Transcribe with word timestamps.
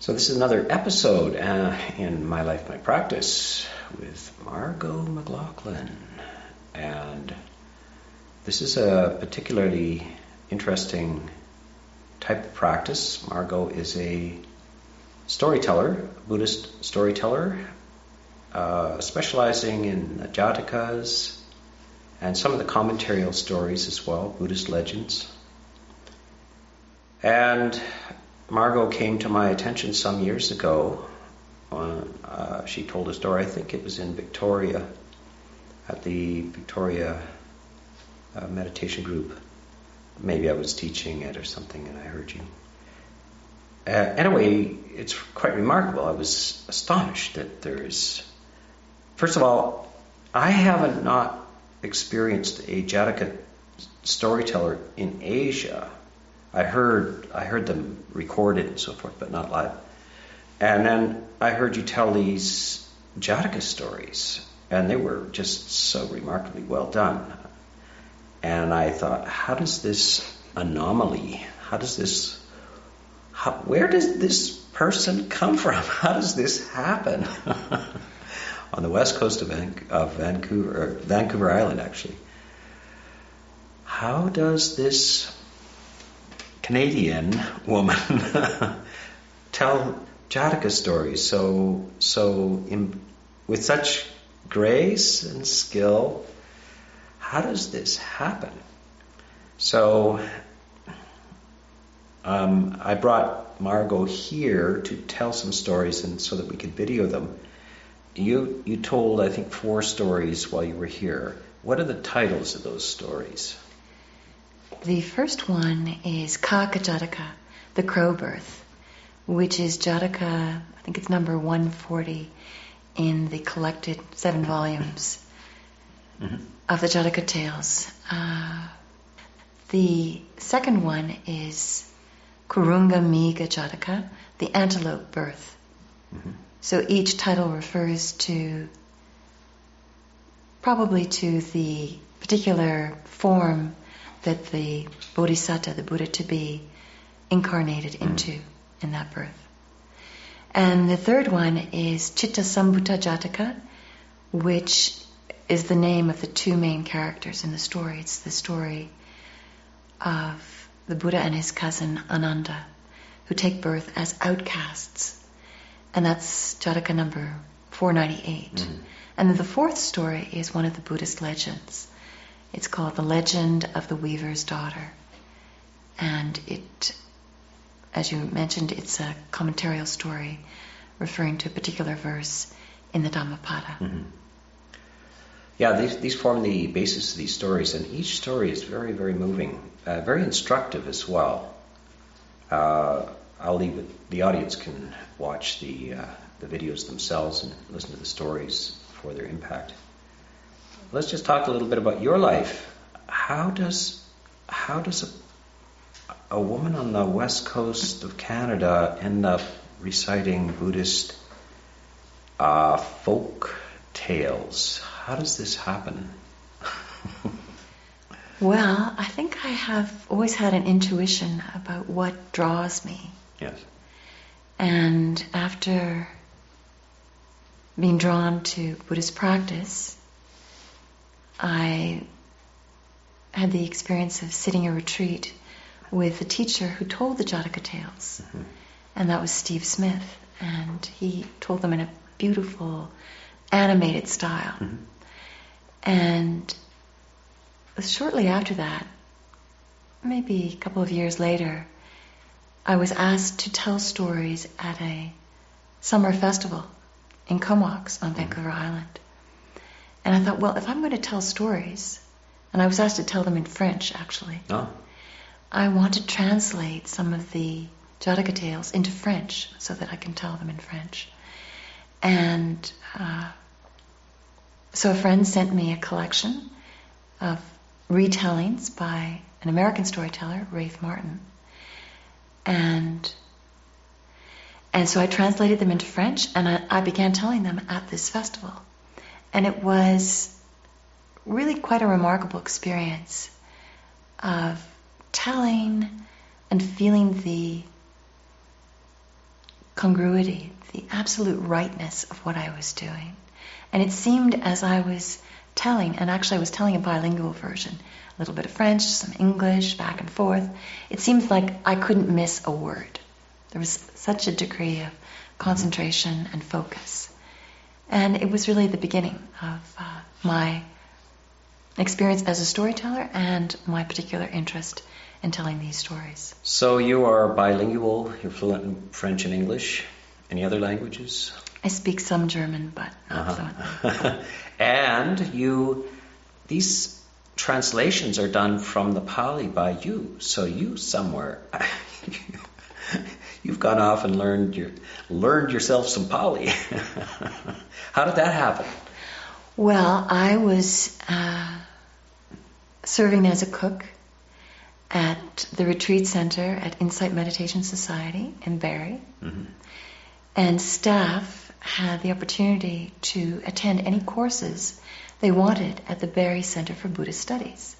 So, 0.00 0.14
this 0.14 0.30
is 0.30 0.36
another 0.36 0.66
episode 0.70 1.36
uh, 1.36 1.76
in 1.98 2.26
My 2.26 2.40
Life, 2.40 2.70
My 2.70 2.78
Practice 2.78 3.68
with 3.98 4.32
Margot 4.46 5.02
McLaughlin. 5.02 5.94
And 6.72 7.34
this 8.46 8.62
is 8.62 8.78
a 8.78 9.18
particularly 9.20 10.06
interesting 10.48 11.28
type 12.18 12.46
of 12.46 12.54
practice. 12.54 13.28
Margot 13.28 13.68
is 13.68 13.94
a 13.98 14.38
storyteller, 15.26 16.08
Buddhist 16.26 16.82
storyteller, 16.82 17.58
uh, 18.54 19.00
specializing 19.00 19.84
in 19.84 20.30
Jatakas 20.32 21.38
and 22.22 22.38
some 22.38 22.54
of 22.54 22.58
the 22.58 22.64
commentarial 22.64 23.34
stories 23.34 23.86
as 23.86 24.06
well, 24.06 24.30
Buddhist 24.30 24.70
legends. 24.70 25.30
And 27.22 27.78
Margot 28.50 28.88
came 28.88 29.20
to 29.20 29.28
my 29.28 29.50
attention 29.50 29.94
some 29.94 30.20
years 30.20 30.50
ago. 30.50 31.04
Uh, 31.70 32.64
she 32.66 32.82
told 32.82 33.08
a 33.08 33.14
story, 33.14 33.42
I 33.42 33.46
think 33.46 33.74
it 33.74 33.84
was 33.84 34.00
in 34.00 34.14
Victoria, 34.14 34.84
at 35.88 36.02
the 36.02 36.40
Victoria 36.40 37.22
uh, 38.34 38.46
meditation 38.48 39.04
group. 39.04 39.38
Maybe 40.18 40.50
I 40.50 40.54
was 40.54 40.74
teaching 40.74 41.22
it 41.22 41.36
or 41.36 41.44
something 41.44 41.86
and 41.86 41.96
I 41.96 42.02
heard 42.02 42.32
you. 42.32 42.40
Uh, 43.86 43.90
anyway, 43.90 44.76
it's 44.96 45.14
quite 45.34 45.54
remarkable. 45.54 46.04
I 46.04 46.12
was 46.12 46.64
astonished 46.68 47.34
that 47.34 47.62
there's. 47.62 48.26
First 49.16 49.36
of 49.36 49.42
all, 49.42 49.92
I 50.34 50.50
haven't 50.50 51.04
not 51.04 51.38
experienced 51.82 52.60
a 52.68 52.82
Jataka 52.82 53.36
storyteller 54.02 54.78
in 54.96 55.20
Asia 55.22 55.90
I 56.52 56.64
heard 56.64 57.28
I 57.32 57.44
heard 57.44 57.66
them 57.66 58.02
recorded 58.12 58.66
and 58.66 58.80
so 58.80 58.92
forth, 58.92 59.14
but 59.18 59.30
not 59.30 59.50
live. 59.50 59.72
And 60.60 60.84
then 60.84 61.26
I 61.40 61.50
heard 61.50 61.76
you 61.76 61.82
tell 61.82 62.12
these 62.12 62.86
Jataka 63.18 63.62
stories, 63.62 64.44
and 64.70 64.90
they 64.90 64.96
were 64.96 65.26
just 65.32 65.70
so 65.70 66.06
remarkably 66.06 66.62
well 66.62 66.90
done. 66.90 67.32
And 68.42 68.72
I 68.74 68.90
thought, 68.90 69.28
how 69.28 69.54
does 69.54 69.82
this 69.82 70.26
anomaly? 70.56 71.46
How 71.62 71.76
does 71.76 71.96
this? 71.96 72.38
How, 73.32 73.52
where 73.52 73.86
does 73.86 74.18
this 74.18 74.50
person 74.50 75.28
come 75.28 75.56
from? 75.56 75.74
How 75.84 76.12
does 76.12 76.34
this 76.34 76.68
happen? 76.70 77.26
On 78.72 78.82
the 78.82 78.88
west 78.88 79.16
coast 79.16 79.42
of, 79.42 79.48
Van, 79.48 79.74
of 79.90 80.14
Vancouver, 80.14 80.98
Vancouver 81.00 81.50
Island, 81.50 81.80
actually. 81.80 82.16
How 83.84 84.28
does 84.28 84.76
this 84.76 85.36
Canadian 86.70 87.36
woman 87.66 87.96
tell 89.50 89.98
Jataka 90.28 90.70
stories 90.70 91.20
so 91.20 91.90
so 91.98 92.64
in, 92.68 93.00
with 93.48 93.64
such 93.64 94.06
grace 94.48 95.24
and 95.24 95.44
skill. 95.44 96.24
How 97.18 97.40
does 97.40 97.72
this 97.72 97.96
happen? 97.96 98.52
So 99.58 100.24
um, 102.24 102.80
I 102.80 102.94
brought 102.94 103.60
Margot 103.60 104.04
here 104.04 104.82
to 104.82 104.96
tell 104.96 105.32
some 105.32 105.52
stories 105.52 106.04
and 106.04 106.20
so 106.20 106.36
that 106.36 106.46
we 106.46 106.56
could 106.56 106.76
video 106.76 107.06
them. 107.06 107.36
You 108.14 108.62
you 108.64 108.76
told 108.76 109.20
I 109.20 109.28
think 109.28 109.50
four 109.50 109.82
stories 109.82 110.52
while 110.52 110.62
you 110.62 110.76
were 110.76 110.86
here. 110.86 111.36
What 111.62 111.80
are 111.80 111.88
the 111.92 112.00
titles 112.00 112.54
of 112.54 112.62
those 112.62 112.86
stories? 112.86 113.56
The 114.82 115.02
first 115.02 115.46
one 115.46 115.98
is 116.04 116.38
Kaka 116.38 116.78
Jataka, 116.78 117.26
the 117.74 117.82
crow 117.82 118.14
birth, 118.14 118.64
which 119.26 119.60
is 119.60 119.76
Jataka, 119.76 120.22
I 120.22 120.80
think 120.82 120.96
it's 120.96 121.10
number 121.10 121.36
140 121.36 122.30
in 122.96 123.28
the 123.28 123.40
collected 123.40 124.00
seven 124.14 124.42
volumes 124.42 125.22
mm-hmm. 126.18 126.42
of 126.66 126.80
the 126.80 126.86
Jataka 126.86 127.26
tales. 127.26 127.92
Uh, 128.10 128.68
the 129.68 130.22
second 130.38 130.82
one 130.82 131.14
is 131.26 131.86
Kurunga 132.48 133.02
Miga 133.04 133.46
Jataka, 133.46 134.08
the 134.38 134.54
antelope 134.54 135.12
birth. 135.12 135.58
Mm-hmm. 136.14 136.30
So 136.62 136.86
each 136.88 137.18
title 137.18 137.50
refers 137.50 138.12
to 138.12 138.66
probably 140.62 141.04
to 141.04 141.42
the 141.42 141.98
particular 142.20 142.96
form 143.04 143.76
that 144.22 144.46
the 144.46 144.86
bodhisattva, 145.14 145.74
the 145.74 145.82
Buddha 145.82 146.06
to 146.06 146.24
be, 146.24 146.62
incarnated 147.30 147.94
hmm. 147.94 148.04
into 148.04 148.38
in 148.80 148.92
that 148.92 149.12
birth. 149.12 149.46
And 150.52 150.90
the 150.90 150.96
third 150.96 151.28
one 151.28 151.56
is 151.72 152.10
Chitta 152.10 152.40
Sambhuta 152.40 152.98
Jataka, 152.98 153.54
which 154.32 154.96
is 155.48 155.64
the 155.64 155.76
name 155.76 156.10
of 156.10 156.20
the 156.20 156.26
two 156.26 156.56
main 156.56 156.84
characters 156.84 157.44
in 157.44 157.52
the 157.52 157.58
story. 157.58 158.00
It's 158.00 158.20
the 158.20 158.30
story 158.30 158.90
of 160.00 160.68
the 160.88 160.96
Buddha 160.96 161.18
and 161.18 161.34
his 161.34 161.52
cousin 161.52 162.00
Ananda, 162.10 162.66
who 163.26 163.34
take 163.34 163.60
birth 163.60 163.92
as 163.96 164.16
outcasts. 164.20 165.16
And 165.94 166.04
that's 166.04 166.54
Jataka 166.54 166.94
number 166.94 167.34
498. 167.70 168.54
Mm-hmm. 168.54 168.82
And 169.16 169.30
then 169.30 169.36
the 169.36 169.44
fourth 169.44 169.78
story 169.78 170.28
is 170.32 170.54
one 170.54 170.64
of 170.64 170.74
the 170.74 170.80
Buddhist 170.80 171.22
legends 171.22 171.86
it's 172.52 172.66
called 172.66 172.96
The 172.96 173.02
Legend 173.02 173.68
of 173.74 173.88
the 173.88 173.96
Weaver's 173.96 174.44
Daughter. 174.44 174.92
And 175.98 176.38
it, 176.46 176.96
as 177.94 178.10
you 178.10 178.18
mentioned, 178.18 178.72
it's 178.72 179.00
a 179.00 179.14
commentarial 179.30 179.86
story 179.86 180.40
referring 180.98 181.38
to 181.38 181.48
a 181.48 181.52
particular 181.52 181.94
verse 181.94 182.52
in 182.92 183.02
the 183.02 183.08
Dhammapada. 183.08 183.76
Mm-hmm. 183.80 184.02
Yeah, 185.58 185.78
these, 185.80 185.98
these 185.98 186.14
form 186.14 186.42
the 186.42 186.66
basis 186.68 187.12
of 187.12 187.18
these 187.18 187.34
stories, 187.34 187.74
and 187.74 187.86
each 187.92 188.16
story 188.16 188.50
is 188.50 188.62
very, 188.62 188.92
very 188.92 189.12
moving, 189.12 189.70
uh, 189.84 190.00
very 190.00 190.22
instructive 190.22 190.88
as 190.88 191.06
well. 191.06 191.54
Uh, 192.50 193.06
I'll 193.38 193.56
leave 193.56 193.78
it, 193.78 194.10
the 194.10 194.22
audience 194.22 194.56
can 194.56 194.94
watch 195.18 195.60
the, 195.60 195.94
uh, 195.94 196.04
the 196.40 196.46
videos 196.46 196.88
themselves 196.88 197.42
and 197.42 197.52
listen 197.70 197.90
to 197.90 197.96
the 197.98 198.06
stories 198.06 198.78
for 199.02 199.12
their 199.12 199.26
impact 199.26 199.72
let's 200.92 201.10
just 201.10 201.24
talk 201.24 201.46
a 201.46 201.50
little 201.50 201.68
bit 201.68 201.78
about 201.78 202.00
your 202.00 202.18
life. 202.18 202.66
How 203.06 203.50
does 203.50 204.04
how 204.48 204.80
does 204.80 205.02
a, 205.02 206.36
a 206.36 206.40
woman 206.40 206.74
on 206.74 206.92
the 206.92 207.04
west 207.04 207.46
coast 207.46 208.02
of 208.02 208.16
Canada 208.16 208.98
end 209.00 209.24
up 209.24 209.40
reciting 209.80 210.52
Buddhist 210.52 211.16
uh, 212.38 212.76
folk 212.76 213.54
tales? 213.94 214.80
How 215.04 215.16
does 215.16 215.36
this 215.36 215.54
happen? 215.54 216.08
well, 218.40 218.94
I 218.98 219.04
think 219.04 219.44
I 219.44 219.48
have 219.48 220.06
always 220.10 220.34
had 220.34 220.54
an 220.54 220.66
intuition 220.66 221.42
about 221.54 221.88
what 221.88 222.32
draws 222.32 222.84
me. 222.84 223.10
Yes. 223.40 223.58
And 224.58 225.24
after 225.32 226.08
being 227.78 227.98
drawn 227.98 228.42
to 228.42 228.74
Buddhist 228.88 229.14
practice, 229.14 229.96
I 231.42 232.02
had 233.32 233.52
the 233.52 233.64
experience 233.64 234.22
of 234.22 234.32
sitting 234.32 234.66
a 234.66 234.72
retreat 234.72 235.32
with 235.90 236.20
a 236.20 236.24
teacher 236.24 236.66
who 236.66 236.84
told 236.84 237.18
the 237.18 237.24
Jataka 237.24 237.62
tales, 237.62 238.22
mm-hmm. 238.24 238.42
and 238.94 239.10
that 239.10 239.20
was 239.20 239.30
Steve 239.30 239.64
Smith, 239.64 240.18
and 240.40 240.84
he 240.98 241.26
told 241.40 241.62
them 241.62 241.72
in 241.72 241.80
a 241.80 241.88
beautiful, 242.18 242.90
animated 243.50 244.08
style. 244.08 244.54
Mm-hmm. 244.60 244.76
And 245.82 246.54
shortly 247.80 248.28
after 248.28 248.54
that, 248.54 248.86
maybe 250.04 250.52
a 250.52 250.56
couple 250.56 250.82
of 250.82 250.90
years 250.90 251.18
later, 251.18 251.66
I 252.66 252.76
was 252.76 252.92
asked 252.92 253.40
to 253.40 253.52
tell 253.52 253.78
stories 253.78 254.46
at 254.58 254.80
a 254.80 255.12
summer 255.80 256.12
festival 256.12 256.64
in 257.28 257.38
Comox 257.38 258.02
on 258.02 258.10
mm-hmm. 258.10 258.18
Vancouver 258.20 258.50
Island. 258.50 259.00
And 260.04 260.14
I 260.14 260.20
thought, 260.20 260.38
well, 260.38 260.56
if 260.56 260.68
I'm 260.68 260.80
going 260.80 260.92
to 260.92 260.98
tell 260.98 261.20
stories, 261.20 262.00
and 262.52 262.60
I 262.62 262.66
was 262.66 262.80
asked 262.80 262.96
to 262.96 263.04
tell 263.04 263.22
them 263.22 263.36
in 263.36 263.44
French 263.44 263.94
actually, 263.94 264.40
oh. 264.50 264.68
I 265.52 265.68
want 265.68 265.94
to 265.94 266.06
translate 266.06 266.88
some 266.88 267.12
of 267.12 267.30
the 267.32 267.66
Jataka 268.00 268.34
tales 268.34 268.72
into 268.72 268.90
French 268.90 269.50
so 269.58 269.74
that 269.74 269.92
I 269.92 269.96
can 269.96 270.14
tell 270.14 270.36
them 270.36 270.48
in 270.48 270.58
French. 270.58 271.08
And 272.02 272.72
uh, 272.98 273.30
so 274.72 274.90
a 274.90 274.94
friend 274.94 275.26
sent 275.26 275.52
me 275.52 275.72
a 275.72 275.76
collection 275.76 276.50
of 277.20 277.40
retellings 277.90 278.74
by 278.74 279.20
an 279.42 279.48
American 279.48 279.84
storyteller, 279.84 280.46
Rafe 280.50 280.80
Martin. 280.80 281.20
And 282.46 283.12
and 284.72 284.88
so 284.88 285.00
I 285.00 285.06
translated 285.06 285.58
them 285.58 285.72
into 285.72 285.84
French 285.84 286.28
and 286.34 286.48
I, 286.48 286.62
I 286.70 286.80
began 286.80 287.12
telling 287.12 287.42
them 287.42 287.60
at 287.68 287.88
this 287.88 288.08
festival. 288.08 288.52
And 289.32 289.46
it 289.46 289.62
was 289.62 290.36
really 291.26 291.54
quite 291.54 291.82
a 291.82 291.86
remarkable 291.86 292.40
experience 292.40 293.30
of 294.22 294.60
telling 295.12 295.88
and 296.50 296.62
feeling 296.62 297.20
the 297.22 297.62
congruity, 299.76 300.52
the 300.72 300.84
absolute 300.90 301.38
rightness 301.38 302.04
of 302.04 302.18
what 302.26 302.36
I 302.36 302.54
was 302.56 302.72
doing. 302.72 303.16
And 303.72 303.82
it 303.82 303.92
seemed 303.92 304.34
as 304.34 304.62
I 304.62 304.80
was 304.80 305.22
telling, 305.54 305.96
and 305.98 306.10
actually 306.10 306.38
I 306.38 306.40
was 306.40 306.50
telling 306.50 306.76
a 306.76 306.80
bilingual 306.80 307.32
version, 307.32 307.74
a 307.74 308.20
little 308.20 308.34
bit 308.34 308.44
of 308.44 308.50
French, 308.50 308.82
some 308.82 309.14
English, 309.18 309.74
back 309.74 310.00
and 310.00 310.10
forth. 310.10 310.48
It 310.90 311.00
seems 311.00 311.30
like 311.30 311.54
I 311.64 311.76
couldn't 311.76 312.14
miss 312.14 312.42
a 312.44 312.50
word. 312.50 312.98
There 313.50 313.60
was 313.60 313.70
such 313.94 314.26
a 314.26 314.32
degree 314.32 314.80
of 314.80 314.90
concentration 315.38 316.28
and 316.32 316.42
focus. 316.42 317.08
And 317.90 318.16
it 318.16 318.30
was 318.30 318.48
really 318.48 318.68
the 318.68 318.78
beginning 318.78 319.18
of 319.42 319.74
uh, 319.78 320.00
my 320.22 320.62
experience 321.76 322.22
as 322.22 322.40
a 322.40 322.46
storyteller 322.46 323.08
and 323.12 323.54
my 323.66 323.84
particular 323.84 324.26
interest 324.26 324.82
in 325.22 325.30
telling 325.30 325.58
these 325.58 325.76
stories. 325.76 326.34
So 326.42 326.78
you 326.78 327.04
are 327.04 327.28
bilingual, 327.28 328.12
you're 328.22 328.32
fluent 328.32 328.64
in 328.64 328.88
French 328.92 329.24
and 329.24 329.34
English. 329.34 329.84
Any 330.30 330.44
other 330.44 330.60
languages? 330.60 331.32
I 331.64 331.68
speak 331.68 332.00
some 332.00 332.28
German, 332.28 332.72
but 332.74 332.90
not 333.10 333.28
uh-huh. 333.28 333.70
fluently. 333.80 334.24
and 334.58 335.34
you, 335.34 335.88
these 336.46 337.02
translations 337.36 338.18
are 338.18 338.28
done 338.28 338.58
from 338.60 338.92
the 338.92 339.00
Pali 339.00 339.48
by 339.48 339.72
you. 339.72 340.16
So 340.20 340.44
you 340.44 340.76
somewhere, 340.76 341.42
you've 343.42 343.58
gone 343.58 343.78
off 343.78 344.04
and 344.04 344.16
learned 344.16 344.56
your, 344.56 344.70
learned 345.08 345.52
yourself 345.52 345.88
some 345.88 346.08
Pali. 346.08 346.50
How 347.92 348.04
did 348.04 348.16
that 348.16 348.32
happen? 348.32 348.66
Well, 349.56 350.06
I 350.08 350.36
was 350.36 350.96
uh, 351.08 351.58
serving 352.84 353.26
as 353.26 353.42
a 353.42 353.50
cook 353.50 353.84
at 354.90 355.46
the 355.54 355.66
retreat 355.66 356.06
center 356.06 356.42
at 356.42 356.80
Insight 356.80 357.12
Meditation 357.12 357.62
Society 357.62 358.34
in 358.44 358.58
Barre. 358.58 359.00
Mm-hmm. 359.22 359.44
And 360.36 360.60
staff 360.60 361.52
had 361.60 362.02
the 362.02 362.12
opportunity 362.12 362.92
to 363.02 363.42
attend 363.44 363.80
any 363.80 364.00
courses 364.00 364.80
they 365.20 365.30
wanted 365.30 365.80
at 365.88 366.00
the 366.00 366.06
Barre 366.06 366.42
Center 366.42 366.74
for 366.74 366.88
Buddhist 366.88 367.20
Studies. 367.20 367.76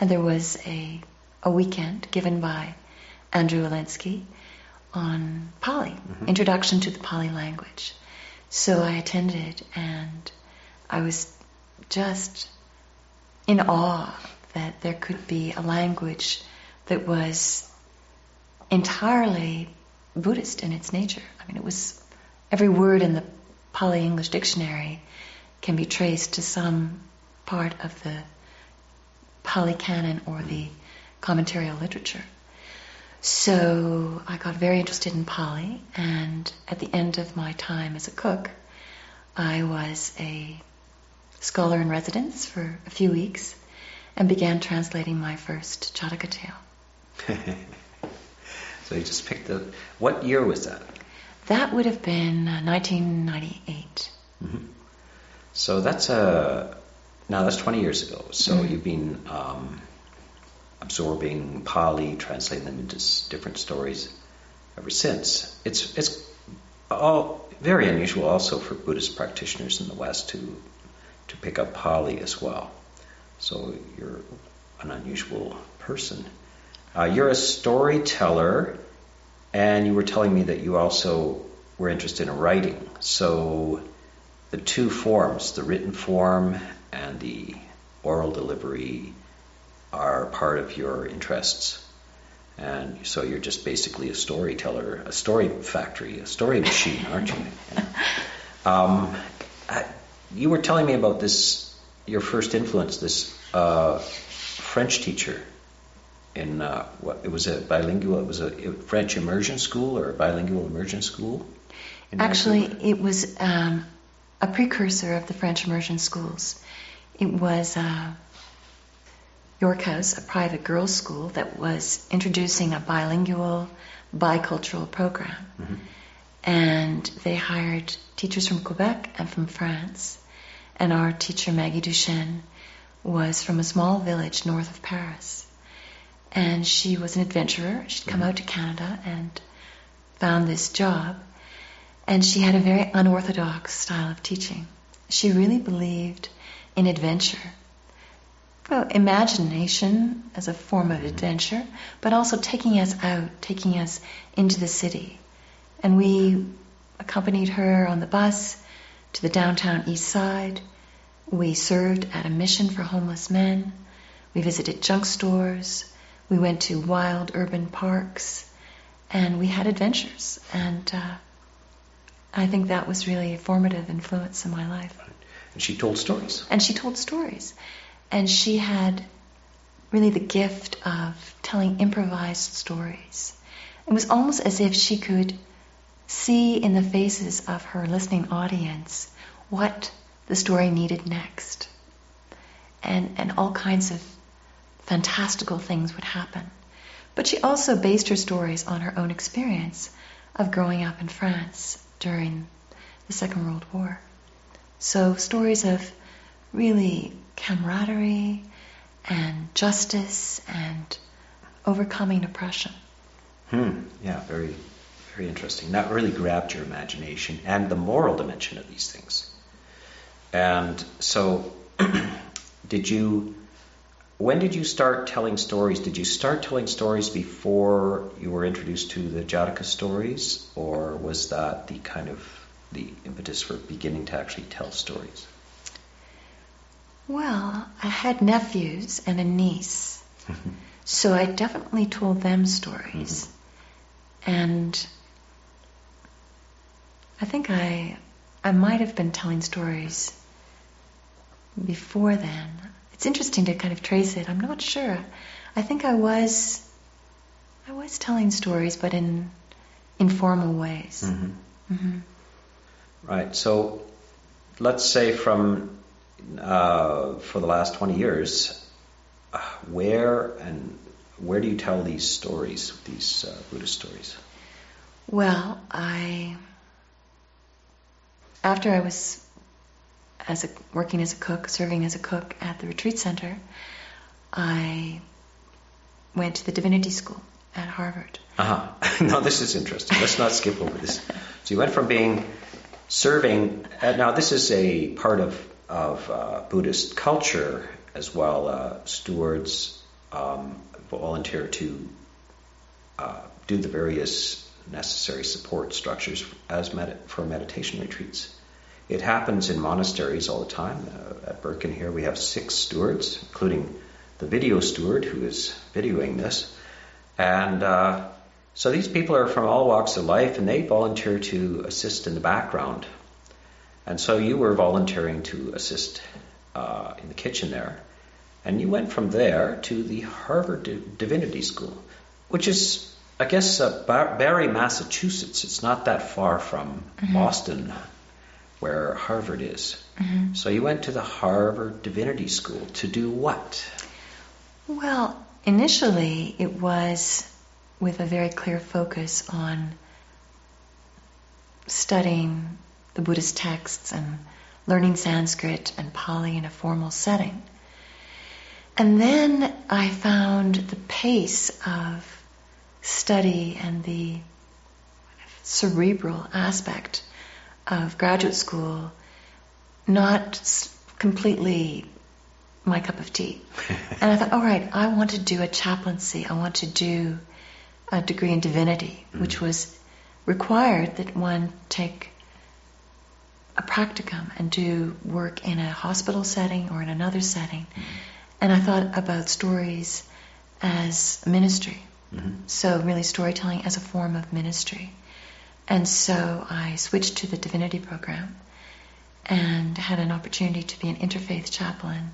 And 0.00 0.10
there 0.10 0.20
was 0.20 0.56
a, 0.66 1.00
a 1.42 1.50
weekend 1.50 2.08
given 2.10 2.40
by 2.40 2.74
Andrew 3.32 3.68
Olendzki 3.68 4.22
on 4.94 5.52
Pali, 5.60 5.90
mm-hmm. 5.90 6.26
Introduction 6.26 6.80
to 6.80 6.90
the 6.90 6.98
Pali 6.98 7.28
Language. 7.28 7.94
So 8.50 8.82
I 8.82 8.92
attended 8.92 9.62
and 9.74 10.30
I 10.88 11.02
was 11.02 11.32
just 11.90 12.48
in 13.46 13.60
awe 13.60 14.14
that 14.54 14.80
there 14.80 14.94
could 14.94 15.26
be 15.26 15.52
a 15.52 15.60
language 15.60 16.42
that 16.86 17.06
was 17.06 17.70
entirely 18.70 19.68
Buddhist 20.16 20.62
in 20.62 20.72
its 20.72 20.92
nature. 20.92 21.22
I 21.40 21.46
mean, 21.46 21.56
it 21.56 21.64
was 21.64 22.00
every 22.50 22.68
word 22.68 23.02
in 23.02 23.14
the 23.14 23.24
Pali 23.72 24.00
English 24.00 24.30
dictionary 24.30 25.00
can 25.60 25.76
be 25.76 25.84
traced 25.84 26.34
to 26.34 26.42
some 26.42 27.00
part 27.46 27.74
of 27.84 28.02
the 28.02 28.22
Pali 29.42 29.74
canon 29.74 30.20
or 30.26 30.42
the 30.42 30.68
commentarial 31.20 31.80
literature. 31.80 32.24
So 33.28 34.22
I 34.26 34.38
got 34.38 34.54
very 34.54 34.80
interested 34.80 35.12
in 35.12 35.26
Pali, 35.26 35.82
and 35.94 36.50
at 36.66 36.78
the 36.78 36.88
end 36.90 37.18
of 37.18 37.36
my 37.36 37.52
time 37.52 37.94
as 37.94 38.08
a 38.08 38.10
cook, 38.10 38.50
I 39.36 39.64
was 39.64 40.14
a 40.18 40.58
scholar 41.40 41.78
in 41.78 41.90
residence 41.90 42.46
for 42.46 42.78
a 42.86 42.90
few 42.90 43.10
weeks 43.12 43.54
and 44.16 44.30
began 44.30 44.60
translating 44.60 45.20
my 45.20 45.36
first 45.36 45.94
Jataka 45.94 46.30
tale. 46.30 47.36
so 48.86 48.94
you 48.94 49.02
just 49.04 49.26
picked 49.26 49.48
the. 49.48 49.74
What 49.98 50.24
year 50.24 50.42
was 50.42 50.64
that? 50.64 50.80
That 51.48 51.74
would 51.74 51.84
have 51.84 52.00
been 52.00 52.46
1998. 52.46 54.10
Uh, 54.40 54.46
mm-hmm. 54.46 54.66
So 55.52 55.82
that's 55.82 56.08
a. 56.08 56.14
Uh, 56.14 56.74
now 57.28 57.42
that's 57.42 57.58
20 57.58 57.82
years 57.82 58.10
ago. 58.10 58.24
So 58.30 58.54
mm-hmm. 58.54 58.72
you've 58.72 58.84
been 58.84 59.20
um, 59.28 59.82
absorbing 60.80 61.62
Pali, 61.62 62.16
translating 62.16 62.66
them 62.66 62.78
into 62.78 62.96
different 63.28 63.58
stories 63.58 64.12
ever 64.76 64.90
since. 64.90 65.54
It's 65.64 65.96
it's 65.98 66.24
all 66.90 67.48
very 67.60 67.88
unusual 67.88 68.28
also 68.28 68.58
for 68.58 68.74
Buddhist 68.74 69.16
practitioners 69.16 69.80
in 69.80 69.88
the 69.88 69.94
West 69.94 70.30
to 70.30 70.56
to 71.28 71.36
pick 71.36 71.58
up 71.58 71.74
Pali 71.74 72.20
as 72.20 72.40
well. 72.40 72.70
So 73.38 73.74
you're 73.98 74.20
an 74.80 74.90
unusual 74.90 75.56
person. 75.80 76.24
Uh, 76.96 77.04
you're 77.04 77.28
a 77.28 77.34
storyteller, 77.34 78.78
and 79.52 79.86
you 79.86 79.94
were 79.94 80.02
telling 80.02 80.34
me 80.34 80.44
that 80.44 80.60
you 80.60 80.76
also 80.76 81.42
were 81.76 81.88
interested 81.88 82.28
in 82.28 82.36
writing. 82.36 82.88
So 83.00 83.82
the 84.50 84.56
two 84.56 84.90
forms, 84.90 85.52
the 85.52 85.62
written 85.62 85.92
form 85.92 86.58
and 86.92 87.20
the 87.20 87.54
oral 88.02 88.30
delivery, 88.30 89.12
are 89.92 90.26
part 90.26 90.58
of 90.58 90.76
your 90.76 91.06
interests. 91.06 91.84
And 92.56 93.06
so 93.06 93.22
you're 93.22 93.38
just 93.38 93.64
basically 93.64 94.10
a 94.10 94.14
storyteller, 94.14 95.02
a 95.06 95.12
story 95.12 95.48
factory, 95.48 96.18
a 96.18 96.26
story 96.26 96.60
machine, 96.60 97.06
aren't 97.06 97.28
you? 97.30 97.36
Um, 98.66 99.16
you 100.34 100.50
were 100.50 100.58
telling 100.58 100.84
me 100.84 100.92
about 100.92 101.20
this, 101.20 101.74
your 102.06 102.20
first 102.20 102.54
influence, 102.54 102.98
this 102.98 103.34
uh, 103.54 103.98
French 103.98 105.00
teacher 105.00 105.40
in 106.34 106.60
uh, 106.60 106.86
what 107.00 107.20
it 107.24 107.30
was 107.30 107.46
a 107.46 107.60
bilingual, 107.60 108.18
it 108.18 108.26
was 108.26 108.40
a 108.40 108.50
French 108.72 109.16
immersion 109.16 109.58
school 109.58 109.98
or 109.98 110.10
a 110.10 110.12
bilingual 110.12 110.66
immersion 110.66 111.02
school. 111.02 111.46
Actually, 112.18 112.66
Vancouver? 112.66 112.86
it 112.86 113.00
was 113.00 113.36
um, 113.40 113.86
a 114.40 114.46
precursor 114.46 115.14
of 115.14 115.26
the 115.26 115.34
French 115.34 115.66
immersion 115.66 115.98
schools. 115.98 116.62
It 117.18 117.32
was 117.32 117.76
uh, 117.76 118.12
York 119.60 119.82
House, 119.82 120.16
a 120.16 120.22
private 120.22 120.62
girls' 120.62 120.94
school 120.94 121.28
that 121.30 121.58
was 121.58 122.06
introducing 122.10 122.74
a 122.74 122.80
bilingual, 122.80 123.68
bicultural 124.16 124.88
program. 124.88 125.46
Mm-hmm. 125.60 125.74
And 126.44 127.04
they 127.24 127.34
hired 127.34 127.94
teachers 128.16 128.46
from 128.46 128.60
Quebec 128.60 129.10
and 129.18 129.28
from 129.28 129.46
France. 129.46 130.18
And 130.76 130.92
our 130.92 131.10
teacher, 131.12 131.52
Maggie 131.52 131.80
Duchesne, 131.80 132.44
was 133.02 133.42
from 133.42 133.58
a 133.58 133.64
small 133.64 133.98
village 133.98 134.46
north 134.46 134.70
of 134.70 134.80
Paris. 134.80 135.44
And 136.30 136.64
she 136.64 136.96
was 136.96 137.16
an 137.16 137.22
adventurer. 137.22 137.84
She'd 137.88 138.06
come 138.06 138.20
mm-hmm. 138.20 138.28
out 138.28 138.36
to 138.36 138.44
Canada 138.44 139.00
and 139.04 139.40
found 140.16 140.46
this 140.46 140.70
job. 140.70 141.16
And 142.06 142.24
she 142.24 142.40
had 142.40 142.54
a 142.54 142.60
very 142.60 142.90
unorthodox 142.94 143.74
style 143.74 144.12
of 144.12 144.22
teaching. 144.22 144.68
She 145.08 145.32
really 145.32 145.58
believed 145.58 146.28
in 146.76 146.86
adventure 146.86 147.52
well, 148.70 148.86
imagination 148.90 150.30
as 150.34 150.48
a 150.48 150.54
form 150.54 150.90
of 150.90 151.04
adventure, 151.04 151.64
but 152.00 152.12
also 152.12 152.36
taking 152.36 152.78
us 152.78 152.94
out, 153.02 153.30
taking 153.40 153.78
us 153.78 154.00
into 154.36 154.60
the 154.60 154.68
city. 154.68 155.18
And 155.82 155.96
we 155.96 156.46
accompanied 157.00 157.48
her 157.50 157.86
on 157.86 158.00
the 158.00 158.06
bus 158.06 158.60
to 159.14 159.22
the 159.22 159.28
downtown 159.28 159.84
east 159.86 160.06
side. 160.06 160.60
We 161.30 161.54
served 161.54 162.06
at 162.12 162.26
a 162.26 162.30
mission 162.30 162.68
for 162.68 162.82
homeless 162.82 163.30
men. 163.30 163.72
We 164.34 164.42
visited 164.42 164.82
junk 164.82 165.06
stores. 165.06 165.90
We 166.28 166.38
went 166.38 166.62
to 166.62 166.80
wild 166.80 167.32
urban 167.34 167.66
parks. 167.66 168.48
And 169.10 169.38
we 169.38 169.46
had 169.46 169.66
adventures. 169.66 170.38
And 170.52 170.90
uh, 170.92 171.14
I 172.34 172.46
think 172.46 172.68
that 172.68 172.86
was 172.86 173.08
really 173.08 173.32
a 173.32 173.38
formative 173.38 173.88
influence 173.88 174.44
in 174.44 174.50
my 174.50 174.68
life. 174.68 174.98
And 175.54 175.62
she 175.62 175.76
told 175.76 175.96
stories. 175.96 176.44
And 176.50 176.62
she 176.62 176.74
told 176.74 176.98
stories. 176.98 177.54
And 178.10 178.28
she 178.28 178.58
had 178.58 179.04
really 179.90 180.10
the 180.10 180.20
gift 180.20 180.76
of 180.86 181.34
telling 181.42 181.80
improvised 181.80 182.52
stories. 182.54 183.34
It 183.86 183.92
was 183.92 184.10
almost 184.10 184.40
as 184.40 184.60
if 184.60 184.74
she 184.74 184.98
could 184.98 185.34
see 186.06 186.56
in 186.56 186.74
the 186.74 186.82
faces 186.82 187.46
of 187.48 187.64
her 187.64 187.86
listening 187.86 188.28
audience 188.30 189.10
what 189.50 189.90
the 190.26 190.36
story 190.36 190.70
needed 190.70 191.06
next. 191.06 191.68
And, 192.82 193.14
and 193.18 193.32
all 193.36 193.52
kinds 193.52 193.90
of 193.90 194.02
fantastical 194.80 195.58
things 195.58 195.94
would 195.94 196.04
happen. 196.04 196.50
But 197.14 197.26
she 197.26 197.40
also 197.40 197.76
based 197.76 198.08
her 198.08 198.16
stories 198.16 198.66
on 198.66 198.80
her 198.80 198.98
own 198.98 199.10
experience 199.10 199.90
of 200.36 200.50
growing 200.50 200.84
up 200.84 201.00
in 201.00 201.08
France 201.08 201.82
during 201.98 202.46
the 203.06 203.12
Second 203.12 203.46
World 203.46 203.64
War. 203.72 204.00
So 204.78 205.14
stories 205.14 205.64
of 205.64 205.90
really 206.52 207.12
camaraderie 207.38 208.42
and 209.08 209.54
justice 209.54 210.40
and 210.48 210.98
overcoming 211.64 212.24
oppression. 212.24 212.72
Hmm. 213.50 213.82
Yeah, 214.02 214.20
very, 214.24 214.54
very 215.16 215.28
interesting. 215.28 215.72
That 215.72 215.90
really 215.90 216.10
grabbed 216.10 216.52
your 216.52 216.64
imagination 216.64 217.38
and 217.46 217.68
the 217.68 217.76
moral 217.76 218.16
dimension 218.16 218.58
of 218.58 218.68
these 218.68 218.90
things. 218.90 219.30
And 220.32 220.82
so, 220.98 221.52
did 222.68 222.90
you 222.90 223.34
when 224.18 224.40
did 224.40 224.56
you 224.56 224.64
start 224.64 225.06
telling 225.06 225.36
stories? 225.36 225.78
Did 225.78 225.96
you 225.96 226.04
start 226.04 226.42
telling 226.42 226.66
stories 226.66 227.08
before 227.08 228.10
you 228.20 228.32
were 228.32 228.44
introduced 228.44 228.90
to 228.92 229.08
the 229.08 229.22
Jataka 229.22 229.64
stories, 229.64 230.44
or 230.56 230.96
was 230.96 231.28
that 231.28 231.68
the 231.68 231.78
kind 231.78 232.08
of 232.08 232.28
the 232.72 232.88
impetus 233.04 233.42
for 233.42 233.54
beginning 233.54 234.06
to 234.06 234.18
actually 234.18 234.46
tell 234.50 234.72
stories? 234.72 235.24
Well, 237.08 237.66
I 237.82 237.86
had 237.86 238.20
nephews 238.20 239.00
and 239.06 239.18
a 239.18 239.24
niece, 239.24 240.02
so 240.84 241.14
I 241.14 241.24
definitely 241.24 241.86
told 241.86 242.20
them 242.20 242.44
stories. 242.44 243.26
Mm-hmm. 244.26 244.30
And 244.30 244.86
I 247.20 247.24
think 247.24 247.50
I 247.50 247.96
I 248.44 248.52
might 248.52 248.80
have 248.80 248.94
been 248.94 249.10
telling 249.10 249.40
stories 249.40 250.12
before 251.64 252.14
then. 252.14 252.50
It's 252.92 253.06
interesting 253.06 253.46
to 253.46 253.54
kind 253.54 253.72
of 253.72 253.82
trace 253.82 254.16
it. 254.16 254.28
I'm 254.28 254.40
not 254.40 254.60
sure. 254.60 254.98
I 255.56 255.62
think 255.62 255.86
I 255.86 255.94
was 255.94 256.62
I 257.66 257.72
was 257.72 257.98
telling 257.98 258.30
stories, 258.30 258.76
but 258.76 258.92
in 258.92 259.30
informal 259.98 260.52
ways. 260.54 261.04
Mm-hmm. 261.06 261.74
Mm-hmm. 261.74 261.98
Right. 263.02 263.34
So 263.34 263.82
let's 264.58 264.84
say 264.84 265.12
from 265.12 265.77
uh, 266.38 267.14
for 267.14 267.40
the 267.40 267.46
last 267.46 267.74
20 267.74 267.96
years, 267.96 268.64
where 269.70 270.32
and 270.38 270.78
where 271.18 271.40
do 271.40 271.48
you 271.48 271.56
tell 271.56 271.82
these 271.82 272.08
stories, 272.08 272.78
these 272.84 273.24
uh, 273.24 273.36
Buddhist 273.50 273.74
stories? 273.74 274.16
Well, 275.10 275.60
I 275.70 276.36
after 278.44 278.70
I 278.70 278.80
was 278.80 279.24
as 280.26 280.44
a, 280.44 280.48
working 280.72 281.02
as 281.02 281.12
a 281.12 281.16
cook, 281.16 281.48
serving 281.48 281.84
as 281.84 281.94
a 281.94 281.98
cook 281.98 282.36
at 282.40 282.58
the 282.58 282.66
retreat 282.66 282.98
center, 282.98 283.36
I 284.32 285.00
went 286.14 286.36
to 286.36 286.46
the 286.46 286.52
divinity 286.52 286.90
school 286.90 287.20
at 287.54 287.68
Harvard. 287.68 288.18
Uh-huh. 288.36 288.68
now 289.04 289.20
this 289.20 289.40
is 289.40 289.56
interesting. 289.56 289.98
Let's 290.00 290.18
not 290.18 290.32
skip 290.32 290.60
over 290.60 290.76
this. 290.78 291.00
So 291.44 291.54
you 291.54 291.58
went 291.58 291.72
from 291.72 291.88
being 291.88 292.24
serving. 292.88 293.66
Uh, 293.80 293.92
now 293.92 294.12
this 294.12 294.32
is 294.32 294.50
a 294.50 294.88
part 294.88 295.20
of 295.20 295.47
of 295.68 296.10
uh, 296.10 296.42
Buddhist 296.48 296.96
culture 296.96 297.68
as 297.94 298.14
well. 298.14 298.48
Uh, 298.48 298.84
stewards 298.84 299.82
um, 300.12 300.56
volunteer 300.90 301.46
to 301.46 301.88
uh, 302.98 303.20
do 303.46 303.56
the 303.56 303.68
various 303.68 304.48
necessary 304.70 305.24
support 305.24 305.72
structures 305.72 306.24
as 306.48 306.74
med- 306.74 306.98
for 307.06 307.24
meditation 307.24 307.80
retreats. 307.80 308.34
It 308.88 309.02
happens 309.02 309.50
in 309.50 309.60
monasteries 309.60 310.28
all 310.28 310.40
the 310.44 310.50
time. 310.50 310.86
Uh, 310.86 311.30
at 311.30 311.42
Birken 311.42 311.74
here, 311.74 311.92
we 311.92 312.04
have 312.04 312.18
six 312.18 312.54
stewards, 312.54 313.22
including 313.22 313.74
the 314.18 314.26
video 314.26 314.60
steward 314.60 315.04
who 315.04 315.24
is 315.24 315.54
videoing 315.74 316.16
this. 316.16 316.54
And 317.18 317.62
uh, 317.62 318.08
so 318.54 318.70
these 318.70 318.88
people 318.88 319.16
are 319.16 319.28
from 319.28 319.46
all 319.46 319.68
walks 319.68 319.96
of 319.96 320.04
life 320.04 320.38
and 320.38 320.48
they 320.48 320.62
volunteer 320.62 321.18
to 321.18 321.64
assist 321.66 322.06
in 322.06 322.14
the 322.14 322.20
background. 322.20 322.86
And 323.88 323.98
so 323.98 324.18
you 324.18 324.36
were 324.36 324.52
volunteering 324.52 325.22
to 325.24 325.52
assist 325.54 326.02
uh, 326.54 326.92
in 327.02 327.08
the 327.08 327.14
kitchen 327.14 327.50
there. 327.50 327.80
And 328.44 328.60
you 328.60 328.68
went 328.68 328.92
from 328.92 329.10
there 329.10 329.56
to 329.62 329.82
the 329.82 330.02
Harvard 330.02 330.98
Divinity 330.98 331.40
School, 331.40 331.74
which 332.28 332.48
is, 332.48 332.94
I 333.18 333.24
guess, 333.24 333.60
uh, 333.60 333.84
Barre, 333.86 334.46
Massachusetts. 334.46 335.42
It's 335.44 335.62
not 335.62 335.86
that 335.86 336.02
far 336.02 336.38
from 336.38 336.84
mm-hmm. 336.98 337.14
Boston, 337.14 337.72
where 338.60 338.92
Harvard 338.92 339.40
is. 339.40 339.82
Mm-hmm. 339.96 340.34
So 340.34 340.50
you 340.50 340.62
went 340.62 340.82
to 340.82 340.92
the 340.92 341.00
Harvard 341.00 341.82
Divinity 341.82 342.28
School 342.28 342.60
to 342.74 342.88
do 342.88 343.08
what? 343.08 343.66
Well, 344.66 345.16
initially 345.46 346.36
it 346.38 346.52
was 346.52 347.26
with 347.80 348.00
a 348.00 348.06
very 348.06 348.28
clear 348.28 348.60
focus 348.60 349.30
on 349.30 349.72
studying 351.66 352.58
the 352.98 353.02
Buddhist 353.02 353.36
texts 353.36 353.92
and 353.92 354.18
learning 354.66 354.96
Sanskrit 354.96 355.72
and 355.78 355.92
Pali 355.92 356.36
in 356.36 356.44
a 356.44 356.50
formal 356.50 356.90
setting. 356.90 357.40
And 358.76 359.00
then 359.00 359.54
I 359.70 359.88
found 359.88 360.56
the 360.56 360.74
pace 360.88 361.50
of 361.64 362.24
study 362.82 363.56
and 363.62 363.84
the 363.84 364.18
cerebral 365.44 366.26
aspect 366.34 367.04
of 367.68 367.96
graduate 367.98 368.34
school 368.34 368.90
not 369.86 370.68
completely 370.98 371.84
my 372.64 372.80
cup 372.80 372.98
of 372.98 373.12
tea. 373.12 373.40
and 374.00 374.10
I 374.10 374.16
thought, 374.16 374.32
all 374.32 374.42
right, 374.42 374.68
I 374.72 374.88
want 374.88 375.10
to 375.10 375.20
do 375.20 375.40
a 375.40 375.46
chaplaincy. 375.46 376.26
I 376.26 376.32
want 376.32 376.56
to 376.56 376.66
do 376.66 377.16
a 377.92 378.02
degree 378.02 378.32
in 378.32 378.40
divinity, 378.40 379.06
mm-hmm. 379.10 379.20
which 379.20 379.40
was 379.40 379.78
required 380.26 380.96
that 380.96 381.16
one 381.16 381.52
take 381.68 382.10
a 383.58 383.62
practicum 383.62 384.30
and 384.38 384.50
do 384.50 384.96
work 385.04 385.46
in 385.46 385.58
a 385.58 385.68
hospital 385.68 386.24
setting 386.24 386.70
or 386.70 386.80
in 386.80 386.88
another 386.88 387.20
setting. 387.20 387.66
And 388.40 388.52
I 388.52 388.60
thought 388.60 388.96
about 388.96 389.28
stories 389.28 390.08
as 390.62 391.24
ministry. 391.26 391.82
Mm-hmm. 392.14 392.46
So, 392.46 392.80
really, 392.80 393.02
storytelling 393.02 393.64
as 393.64 393.76
a 393.76 393.80
form 393.80 394.16
of 394.16 394.32
ministry. 394.32 394.92
And 395.66 395.86
so 395.86 396.46
I 396.48 396.76
switched 396.76 397.18
to 397.18 397.26
the 397.26 397.36
divinity 397.36 397.78
program 397.78 398.36
and 399.26 399.76
had 399.76 399.98
an 399.98 400.10
opportunity 400.10 400.62
to 400.62 400.80
be 400.80 400.88
an 400.88 400.96
interfaith 400.96 401.50
chaplain 401.50 402.12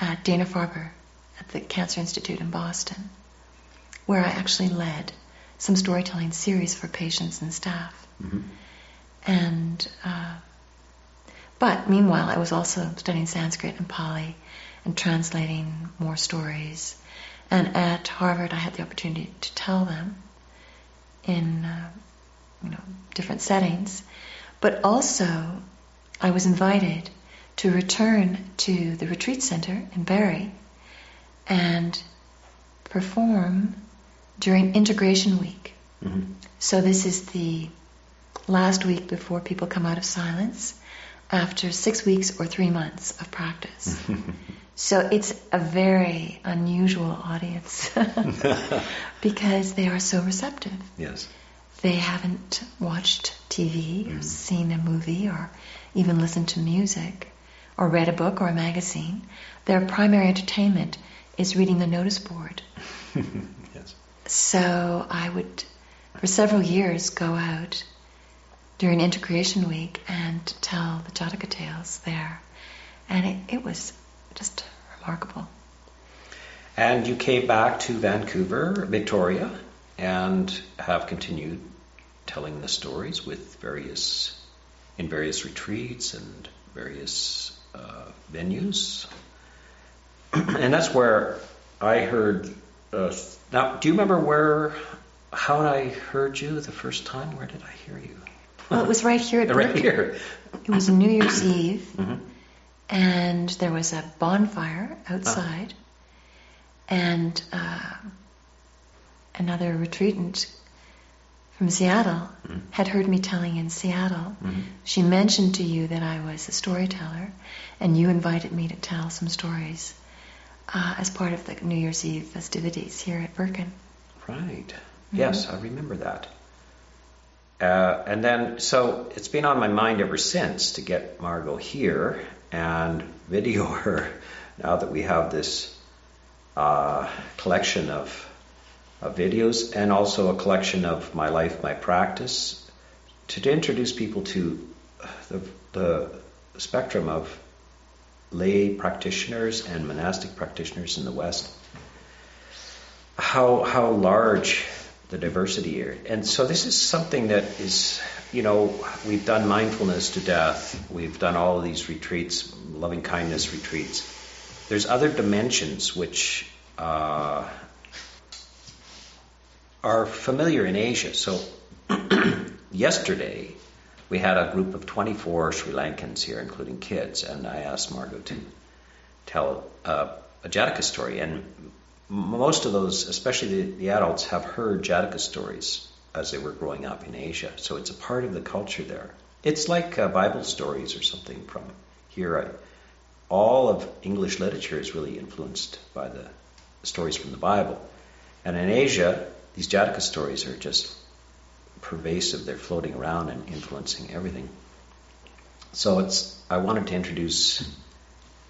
at 0.00 0.24
Dana 0.24 0.44
Farber 0.44 0.90
at 1.38 1.48
the 1.48 1.60
Cancer 1.60 2.00
Institute 2.00 2.40
in 2.40 2.50
Boston, 2.50 3.08
where 4.06 4.20
I 4.20 4.30
actually 4.30 4.70
led 4.70 5.12
some 5.58 5.76
storytelling 5.76 6.32
series 6.32 6.74
for 6.74 6.88
patients 6.88 7.40
and 7.40 7.54
staff. 7.54 8.06
Mm-hmm. 8.20 8.40
And 9.26 9.88
uh, 10.04 10.34
but 11.58 11.88
meanwhile, 11.88 12.28
I 12.28 12.38
was 12.38 12.52
also 12.52 12.90
studying 12.96 13.26
Sanskrit 13.26 13.76
and 13.78 13.88
Pali 13.88 14.36
and 14.84 14.96
translating 14.96 15.88
more 15.98 16.16
stories. 16.16 16.96
And 17.50 17.76
at 17.76 18.08
Harvard, 18.08 18.52
I 18.52 18.56
had 18.56 18.74
the 18.74 18.82
opportunity 18.82 19.30
to 19.40 19.54
tell 19.54 19.84
them 19.84 20.16
in 21.24 21.64
uh, 21.64 21.90
you 22.62 22.70
know, 22.70 22.80
different 23.14 23.40
settings. 23.40 24.02
But 24.60 24.84
also, 24.84 25.62
I 26.20 26.30
was 26.30 26.46
invited 26.46 27.10
to 27.56 27.70
return 27.70 28.38
to 28.58 28.96
the 28.96 29.06
retreat 29.06 29.42
center 29.42 29.82
in 29.94 30.04
Barre 30.04 30.50
and 31.48 32.00
perform 32.84 33.74
during 34.38 34.74
integration 34.74 35.38
week. 35.38 35.74
Mm-hmm. 36.04 36.32
So 36.58 36.80
this 36.80 37.06
is 37.06 37.26
the 37.26 37.68
last 38.46 38.84
week 38.84 39.08
before 39.08 39.40
people 39.40 39.66
come 39.66 39.86
out 39.86 39.98
of 39.98 40.04
silence 40.04 40.74
after 41.30 41.72
six 41.72 42.04
weeks 42.04 42.38
or 42.40 42.46
three 42.46 42.70
months 42.70 43.20
of 43.20 43.30
practice. 43.30 43.98
so 44.74 45.00
it's 45.12 45.34
a 45.52 45.58
very 45.58 46.40
unusual 46.44 47.10
audience 47.10 47.90
because 49.20 49.74
they 49.74 49.88
are 49.88 50.00
so 50.00 50.22
receptive. 50.22 50.72
Yes 50.96 51.28
they 51.82 51.92
haven't 51.92 52.62
watched 52.80 53.34
TV 53.50 54.08
or 54.08 54.18
mm. 54.18 54.24
seen 54.24 54.72
a 54.72 54.78
movie 54.78 55.28
or 55.28 55.50
even 55.94 56.18
listened 56.18 56.48
to 56.48 56.60
music 56.60 57.28
or 57.76 57.88
read 57.88 58.08
a 58.08 58.12
book 58.12 58.40
or 58.40 58.48
a 58.48 58.54
magazine. 58.54 59.22
Their 59.66 59.84
primary 59.84 60.28
entertainment 60.28 60.96
is 61.36 61.56
reading 61.56 61.78
the 61.78 61.86
notice 61.86 62.18
board. 62.18 62.62
yes. 63.74 63.94
So 64.26 65.06
I 65.08 65.28
would, 65.28 65.64
for 66.18 66.26
several 66.26 66.62
years, 66.62 67.10
go 67.10 67.34
out 67.34 67.84
during 68.78 69.00
integration 69.00 69.68
week 69.68 70.00
and 70.08 70.44
tell 70.60 71.02
the 71.04 71.12
Jataka 71.12 71.48
tales 71.48 71.98
there. 71.98 72.40
And 73.08 73.26
it, 73.26 73.54
it 73.54 73.64
was 73.64 73.92
just 74.34 74.64
remarkable. 75.00 75.48
And 76.76 77.06
you 77.06 77.16
came 77.16 77.46
back 77.46 77.80
to 77.80 77.92
Vancouver, 77.92 78.84
Victoria, 78.86 79.50
and 79.96 80.50
have 80.78 81.06
continued 81.06 81.60
telling 82.26 82.60
the 82.60 82.68
stories 82.68 83.24
with 83.24 83.56
various 83.56 84.38
in 84.98 85.08
various 85.08 85.44
retreats 85.44 86.14
and 86.14 86.48
various 86.74 87.58
uh, 87.74 88.06
venues. 88.32 89.06
and 90.32 90.72
that's 90.72 90.92
where 90.92 91.38
I 91.80 92.00
heard. 92.00 92.52
Uh, 92.92 93.14
now, 93.52 93.76
do 93.76 93.88
you 93.88 93.94
remember 93.94 94.18
where 94.18 94.74
how 95.32 95.60
I 95.60 95.88
heard 95.88 96.40
you 96.40 96.60
the 96.60 96.72
first 96.72 97.06
time? 97.06 97.36
Where 97.36 97.46
did 97.46 97.62
I 97.62 97.72
hear 97.84 97.98
you? 97.98 98.16
Well, 98.70 98.82
it 98.82 98.88
was 98.88 99.04
right 99.04 99.20
here 99.20 99.40
at 99.42 99.54
right 99.54 99.76
here. 99.76 100.16
It 100.64 100.70
was 100.70 100.88
New 100.88 101.10
Year's 101.10 101.44
Eve, 101.44 101.88
mm-hmm. 101.96 102.16
and 102.88 103.48
there 103.50 103.72
was 103.72 103.92
a 103.92 104.02
bonfire 104.18 104.96
outside, 105.08 105.72
ah. 105.72 105.82
and 106.88 107.42
uh, 107.52 107.94
another 109.36 109.76
retreatant 109.76 110.46
from 111.56 111.70
Seattle 111.70 112.28
mm-hmm. 112.46 112.58
had 112.70 112.88
heard 112.88 113.06
me 113.06 113.18
telling 113.18 113.56
in 113.56 113.70
Seattle. 113.70 114.36
Mm-hmm. 114.42 114.62
She 114.84 115.02
mentioned 115.02 115.56
to 115.56 115.62
you 115.62 115.86
that 115.86 116.02
I 116.02 116.20
was 116.20 116.48
a 116.48 116.52
storyteller, 116.52 117.30
and 117.80 117.96
you 117.96 118.08
invited 118.08 118.52
me 118.52 118.68
to 118.68 118.76
tell 118.76 119.10
some 119.10 119.28
stories 119.28 119.94
uh, 120.72 120.96
as 120.98 121.08
part 121.10 121.32
of 121.32 121.46
the 121.46 121.54
New 121.64 121.76
Year's 121.76 122.04
Eve 122.04 122.24
festivities 122.24 123.00
here 123.00 123.18
at 123.18 123.34
Birken. 123.34 123.68
Right. 124.26 124.66
Mm-hmm. 124.68 125.16
Yes, 125.16 125.48
I 125.48 125.58
remember 125.60 125.96
that. 125.96 126.26
Uh, 127.60 128.02
and 128.06 128.22
then, 128.22 128.58
so 128.58 129.10
it's 129.16 129.28
been 129.28 129.46
on 129.46 129.58
my 129.58 129.68
mind 129.68 130.00
ever 130.00 130.18
since 130.18 130.72
to 130.72 130.82
get 130.82 131.20
Margot 131.20 131.56
here 131.56 132.20
and 132.52 133.02
video 133.28 133.64
her 133.84 134.12
now 134.62 134.76
that 134.76 134.90
we 134.90 135.02
have 135.02 135.30
this 135.30 135.74
uh, 136.56 137.08
collection 137.36 137.90
of, 137.90 138.28
of, 139.00 139.16
videos 139.16 139.74
and 139.76 139.92
also 139.92 140.34
a 140.34 140.38
collection 140.38 140.84
of 140.84 141.14
my 141.14 141.28
life, 141.28 141.62
my 141.62 141.74
practice, 141.74 142.70
to, 143.28 143.50
introduce 143.50 143.92
people 143.92 144.22
to 144.22 144.66
the, 145.28 145.40
the 145.72 146.10
spectrum 146.56 147.08
of 147.08 147.38
lay 148.30 148.74
practitioners 148.74 149.66
and 149.66 149.86
monastic 149.86 150.34
practitioners 150.36 150.98
in 150.98 151.04
the 151.04 151.12
West. 151.12 151.50
How 153.18 153.62
how 153.64 153.90
large 153.92 154.66
the 155.08 155.18
diversity 155.18 155.70
here. 155.70 155.96
And 156.06 156.26
so 156.26 156.46
this 156.46 156.66
is 156.66 156.80
something 156.80 157.28
that 157.28 157.44
is, 157.60 158.00
you 158.32 158.42
know, 158.42 158.74
we've 159.06 159.24
done 159.24 159.46
mindfulness 159.46 160.14
to 160.14 160.20
death. 160.20 160.90
We've 160.90 161.18
done 161.18 161.36
all 161.36 161.58
of 161.58 161.64
these 161.64 161.88
retreats, 161.88 162.54
loving 162.72 163.02
kindness 163.02 163.52
retreats. 163.52 164.12
There's 164.68 164.86
other 164.86 165.08
dimensions 165.08 165.94
which 165.94 166.50
uh, 166.76 167.48
are 169.84 170.06
familiar 170.06 170.66
in 170.66 170.74
Asia. 170.74 171.14
So 171.14 171.40
yesterday 172.72 173.52
we 174.08 174.18
had 174.18 174.36
a 174.36 174.52
group 174.52 174.74
of 174.74 174.86
24 174.86 175.52
Sri 175.52 175.72
Lankans 175.72 176.22
here, 176.22 176.40
including 176.40 176.78
kids, 176.78 177.22
and 177.22 177.46
I 177.46 177.58
asked 177.58 177.94
Margot 177.94 178.18
to 178.18 178.36
tell 179.26 179.64
uh, 179.84 180.08
a 180.42 180.48
Jataka 180.48 180.82
story. 180.82 181.20
And 181.20 181.44
most 182.08 182.66
of 182.66 182.72
those, 182.72 183.08
especially 183.08 183.62
the, 183.62 183.70
the, 183.72 183.90
adults, 183.90 184.26
have 184.26 184.44
heard 184.44 184.82
Jataka 184.82 185.18
stories 185.18 185.86
as 186.14 186.30
they 186.30 186.38
were 186.38 186.52
growing 186.52 186.86
up 186.86 187.06
in 187.06 187.14
Asia. 187.14 187.52
So 187.56 187.76
it's 187.76 187.90
a 187.90 187.94
part 187.94 188.24
of 188.24 188.32
the 188.32 188.40
culture 188.40 188.84
there. 188.84 189.10
It's 189.42 189.68
like 189.68 189.98
uh, 189.98 190.08
Bible 190.08 190.44
stories 190.44 190.96
or 190.96 191.02
something 191.02 191.44
from 191.46 191.64
here. 192.08 192.38
I, 192.38 192.48
all 193.28 193.68
of 193.68 193.88
English 194.02 194.38
literature 194.38 194.78
is 194.78 194.94
really 194.94 195.18
influenced 195.18 195.78
by 195.94 196.08
the 196.08 196.28
stories 196.84 197.16
from 197.16 197.32
the 197.32 197.36
Bible. 197.36 197.80
And 198.44 198.56
in 198.56 198.70
Asia, 198.70 199.26
these 199.54 199.68
Jataka 199.68 200.00
stories 200.00 200.46
are 200.46 200.56
just 200.56 200.94
pervasive. 201.80 202.46
They're 202.46 202.56
floating 202.56 202.94
around 202.94 203.30
and 203.30 203.48
influencing 203.48 204.12
everything. 204.14 204.48
So 205.72 205.98
it's 205.98 206.40
I 206.48 206.58
wanted 206.58 206.86
to 206.86 206.94
introduce 206.94 207.68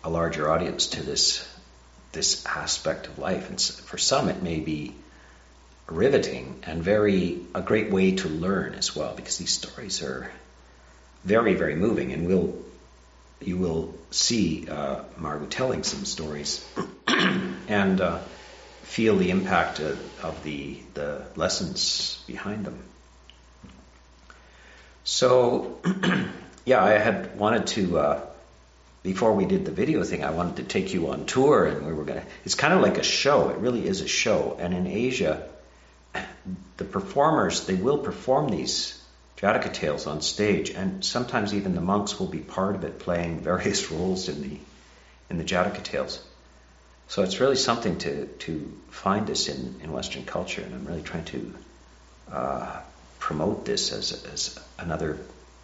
a 0.05 0.11
larger 0.11 0.51
audience 0.51 0.89
to 0.89 1.03
this 1.03 1.47
this 2.17 2.45
aspect 2.47 3.07
of 3.07 3.19
life. 3.19 3.51
And 3.51 3.61
for 3.61 3.99
some, 3.99 4.29
it 4.29 4.43
may 4.43 4.59
be 4.59 4.95
riveting 5.87 6.65
and 6.65 6.83
very 6.83 7.39
a 7.55 7.61
great 7.61 7.93
way 7.93 8.17
to 8.17 8.29
learn 8.29 8.75
as 8.75 8.97
well, 8.97 9.15
because 9.15 9.37
these 9.37 9.53
stories 9.53 10.03
are 10.03 10.33
very, 11.25 11.55
very 11.55 11.77
moving, 11.77 12.13
and 12.13 12.27
we'll 12.27 12.57
you 13.41 13.59
will 13.59 13.95
see 14.11 14.67
uh, 14.67 15.03
Margot 15.19 15.47
telling 15.47 15.83
some 15.83 16.07
stories 16.07 16.67
and 17.07 18.01
uh, 18.01 18.19
feel 18.85 19.17
the 19.17 19.31
impact 19.31 19.79
of, 19.79 20.25
of, 20.25 20.43
the 20.43 20.81
the 20.95 21.23
lessons 21.37 22.25
behind 22.27 22.65
them. 22.65 22.79
So, 25.05 25.79
yeah, 26.65 26.83
I 26.83 26.93
had 26.93 27.39
wanted 27.39 27.67
to. 27.69 27.99
Uh, 27.99 28.27
before 29.07 29.33
we 29.35 29.45
did 29.45 29.65
the 29.65 29.71
video 29.71 30.03
thing, 30.03 30.25
I 30.25 30.33
wanted 30.33 30.57
to 30.57 30.65
take 30.65 30.93
you 30.93 31.11
on 31.11 31.27
tour, 31.27 31.65
and 31.65 31.87
we 31.87 31.93
were 31.93 32.03
gonna. 32.03 32.25
It's 32.45 32.57
kind 32.57 32.75
of 32.75 32.81
like 32.81 32.99
a 32.99 33.05
show. 33.05 33.51
It 33.51 33.59
really 33.59 33.87
is 33.87 34.01
a 34.01 34.09
show. 34.09 34.57
And 34.59 34.75
in 34.75 34.89
Asia, 34.89 35.49
the 36.77 36.85
performers 36.85 37.67
they 37.67 37.77
will 37.77 37.99
perform 37.99 38.49
these 38.49 39.01
Jataka 39.39 39.73
tales 39.73 40.09
on 40.09 40.23
stage, 40.23 40.71
and 40.71 41.05
sometimes 41.05 41.55
even 41.55 41.77
the 41.77 41.81
monks 41.81 42.19
will 42.19 42.27
be 42.27 42.41
part 42.41 42.75
of 42.75 42.83
it, 42.83 42.99
playing 42.99 43.41
various 43.53 43.93
roles 43.93 44.29
in 44.29 44.43
the 44.43 44.59
in 45.31 45.39
the 45.39 45.45
Jataka 45.45 45.85
tales. 45.85 46.21
So 47.07 47.23
it's 47.23 47.39
really 47.39 47.57
something 47.57 47.99
to 47.99 48.27
to 48.27 48.73
find 48.91 49.25
this 49.25 49.49
in 49.49 49.83
in 49.85 49.93
Western 49.93 50.25
culture, 50.25 50.63
and 50.63 50.75
I'm 50.75 50.85
really 50.85 51.03
trying 51.03 51.27
to 51.27 51.55
uh, 52.33 52.81
promote 53.21 53.65
this 53.65 53.93
as 53.93 54.25
as 54.35 54.59
another 54.81 55.21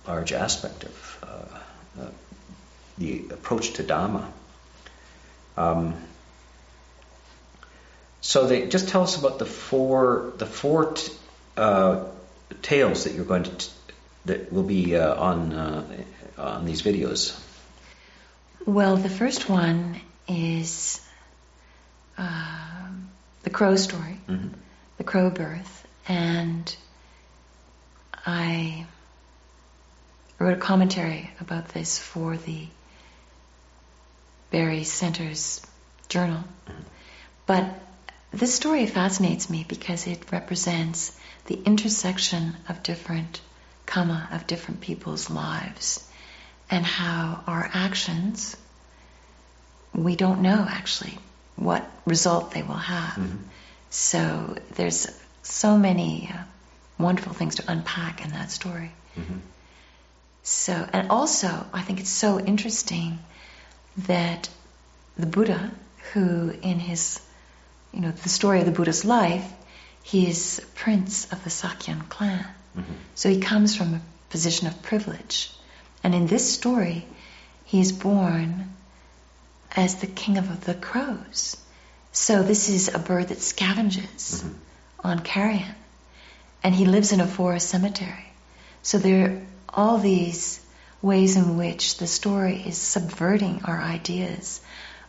large 0.07 0.33
aspect 0.33 0.85
of. 0.85 1.25
Uh, 1.25 2.03
uh, 2.03 2.11
the 2.99 3.25
approach 3.31 3.75
to 3.75 3.83
Dharma. 3.83 4.31
Um, 5.57 5.95
so 8.21 8.47
they 8.47 8.69
just 8.69 8.89
tell 8.89 9.03
us 9.03 9.19
about 9.19 9.39
the 9.39 9.47
four 9.47 10.33
the 10.39 10.47
four 10.47 10.93
t- 10.93 11.13
uh, 11.57 12.05
tales 12.63 13.05
that 13.05 13.15
you're 13.15 13.25
going 13.25 13.43
to 13.45 13.51
t- 13.51 13.71
that 14.27 14.53
will 14.53 14.63
be 14.63 14.97
uh, 14.97 15.15
on 15.15 15.53
uh, 15.53 16.05
on 16.39 16.65
these 16.65 16.83
videos. 16.83 17.39
Well, 18.65 18.97
the 18.97 19.09
first 19.09 19.49
one 19.49 20.01
is 20.29 21.01
uh, 22.17 22.89
the 23.43 23.51
crow 23.51 23.75
story, 23.75 24.21
mm-hmm. 24.29 24.49
the 24.99 25.05
crow 25.05 25.31
birth, 25.31 25.87
and 26.07 26.75
I 28.25 28.87
wrote 30.39 30.55
a 30.55 30.61
commentary 30.61 31.31
about 31.41 31.69
this 31.69 31.99
for 31.99 32.37
the 32.37 32.69
Barre 34.53 34.85
Center's 34.85 35.67
journal. 36.09 36.45
But 37.47 37.65
this 38.31 38.55
story 38.55 38.87
fascinates 38.87 39.51
me 39.51 39.65
because 39.67 40.07
it 40.07 40.31
represents 40.31 41.19
the 41.47 41.61
intersection 41.65 42.55
of 42.69 42.83
different 42.83 43.41
karma, 43.87 44.29
of 44.31 44.47
different 44.47 44.81
people's 44.81 45.29
lives, 45.29 46.09
and 46.71 46.85
how 46.85 47.43
our 47.47 47.69
actions, 47.73 48.57
we 49.95 50.17
don't 50.17 50.43
know 50.43 50.65
actually 50.69 51.19
what 51.57 51.85
result 52.07 52.53
they 52.53 52.63
will 52.63 52.75
have. 52.75 53.15
Mm-hmm. 53.15 53.37
So 53.91 54.57
there's 54.77 55.09
so 55.43 55.77
many 55.77 56.31
uh, 56.33 56.43
wonderful 56.99 57.33
things 57.33 57.57
to 57.57 57.65
unpack 57.71 58.25
in 58.25 58.31
that 58.31 58.51
story. 58.51 58.93
Mm-hmm. 59.19 59.39
So, 60.45 60.89
and 60.93 61.11
also, 61.11 61.67
I 61.73 61.83
think 61.83 62.01
it's 62.01 62.11
so 62.11 62.41
interesting 62.41 63.19
that 63.97 64.49
the 65.17 65.27
Buddha, 65.27 65.71
who 66.13 66.51
in 66.63 66.79
his, 66.79 67.21
you 67.93 68.01
know, 68.01 68.11
the 68.11 68.29
story 68.29 68.61
of 68.61 68.67
the 68.67 68.73
Buddha's 68.73 69.05
life, 69.05 69.51
he 70.03 70.29
is 70.29 70.61
prince 70.75 71.31
of 71.33 71.43
the 71.45 71.51
Sakyan 71.51 72.09
clan. 72.09 72.47
Mm-hmm. 72.77 72.93
So 73.15 73.29
he 73.29 73.41
comes 73.41 73.77
from 73.77 73.95
a 73.95 74.01
position 74.31 74.67
of 74.67 74.83
privilege. 74.83 75.51
And 76.03 76.15
in 76.15 76.27
this 76.27 76.53
story, 76.53 77.07
he 77.65 77.81
is 77.81 77.93
born 77.93 78.71
as 79.75 79.97
the 79.97 80.07
king 80.07 80.39
of 80.39 80.65
the 80.65 80.75
crows. 80.75 81.57
So 82.13 82.43
this 82.43 82.69
is 82.69 82.93
a 82.93 82.99
bird 82.99 83.29
that 83.29 83.39
scavenges 83.39 84.43
mm-hmm. 84.43 85.07
on 85.07 85.21
carrion. 85.21 85.75
And 86.65 86.75
he 86.75 86.85
lives 86.85 87.13
in 87.13 87.21
a 87.21 87.27
forest 87.27 87.69
cemetery. 87.69 88.27
So 88.83 88.99
there 88.99 89.31
are 89.31 89.41
all 89.69 89.99
these 89.99 90.61
ways 91.03 91.37
in 91.37 91.59
which 91.59 91.99
the 91.99 92.07
story 92.07 92.63
is 92.65 92.79
subverting 92.79 93.63
our 93.65 93.79
ideas 93.79 94.61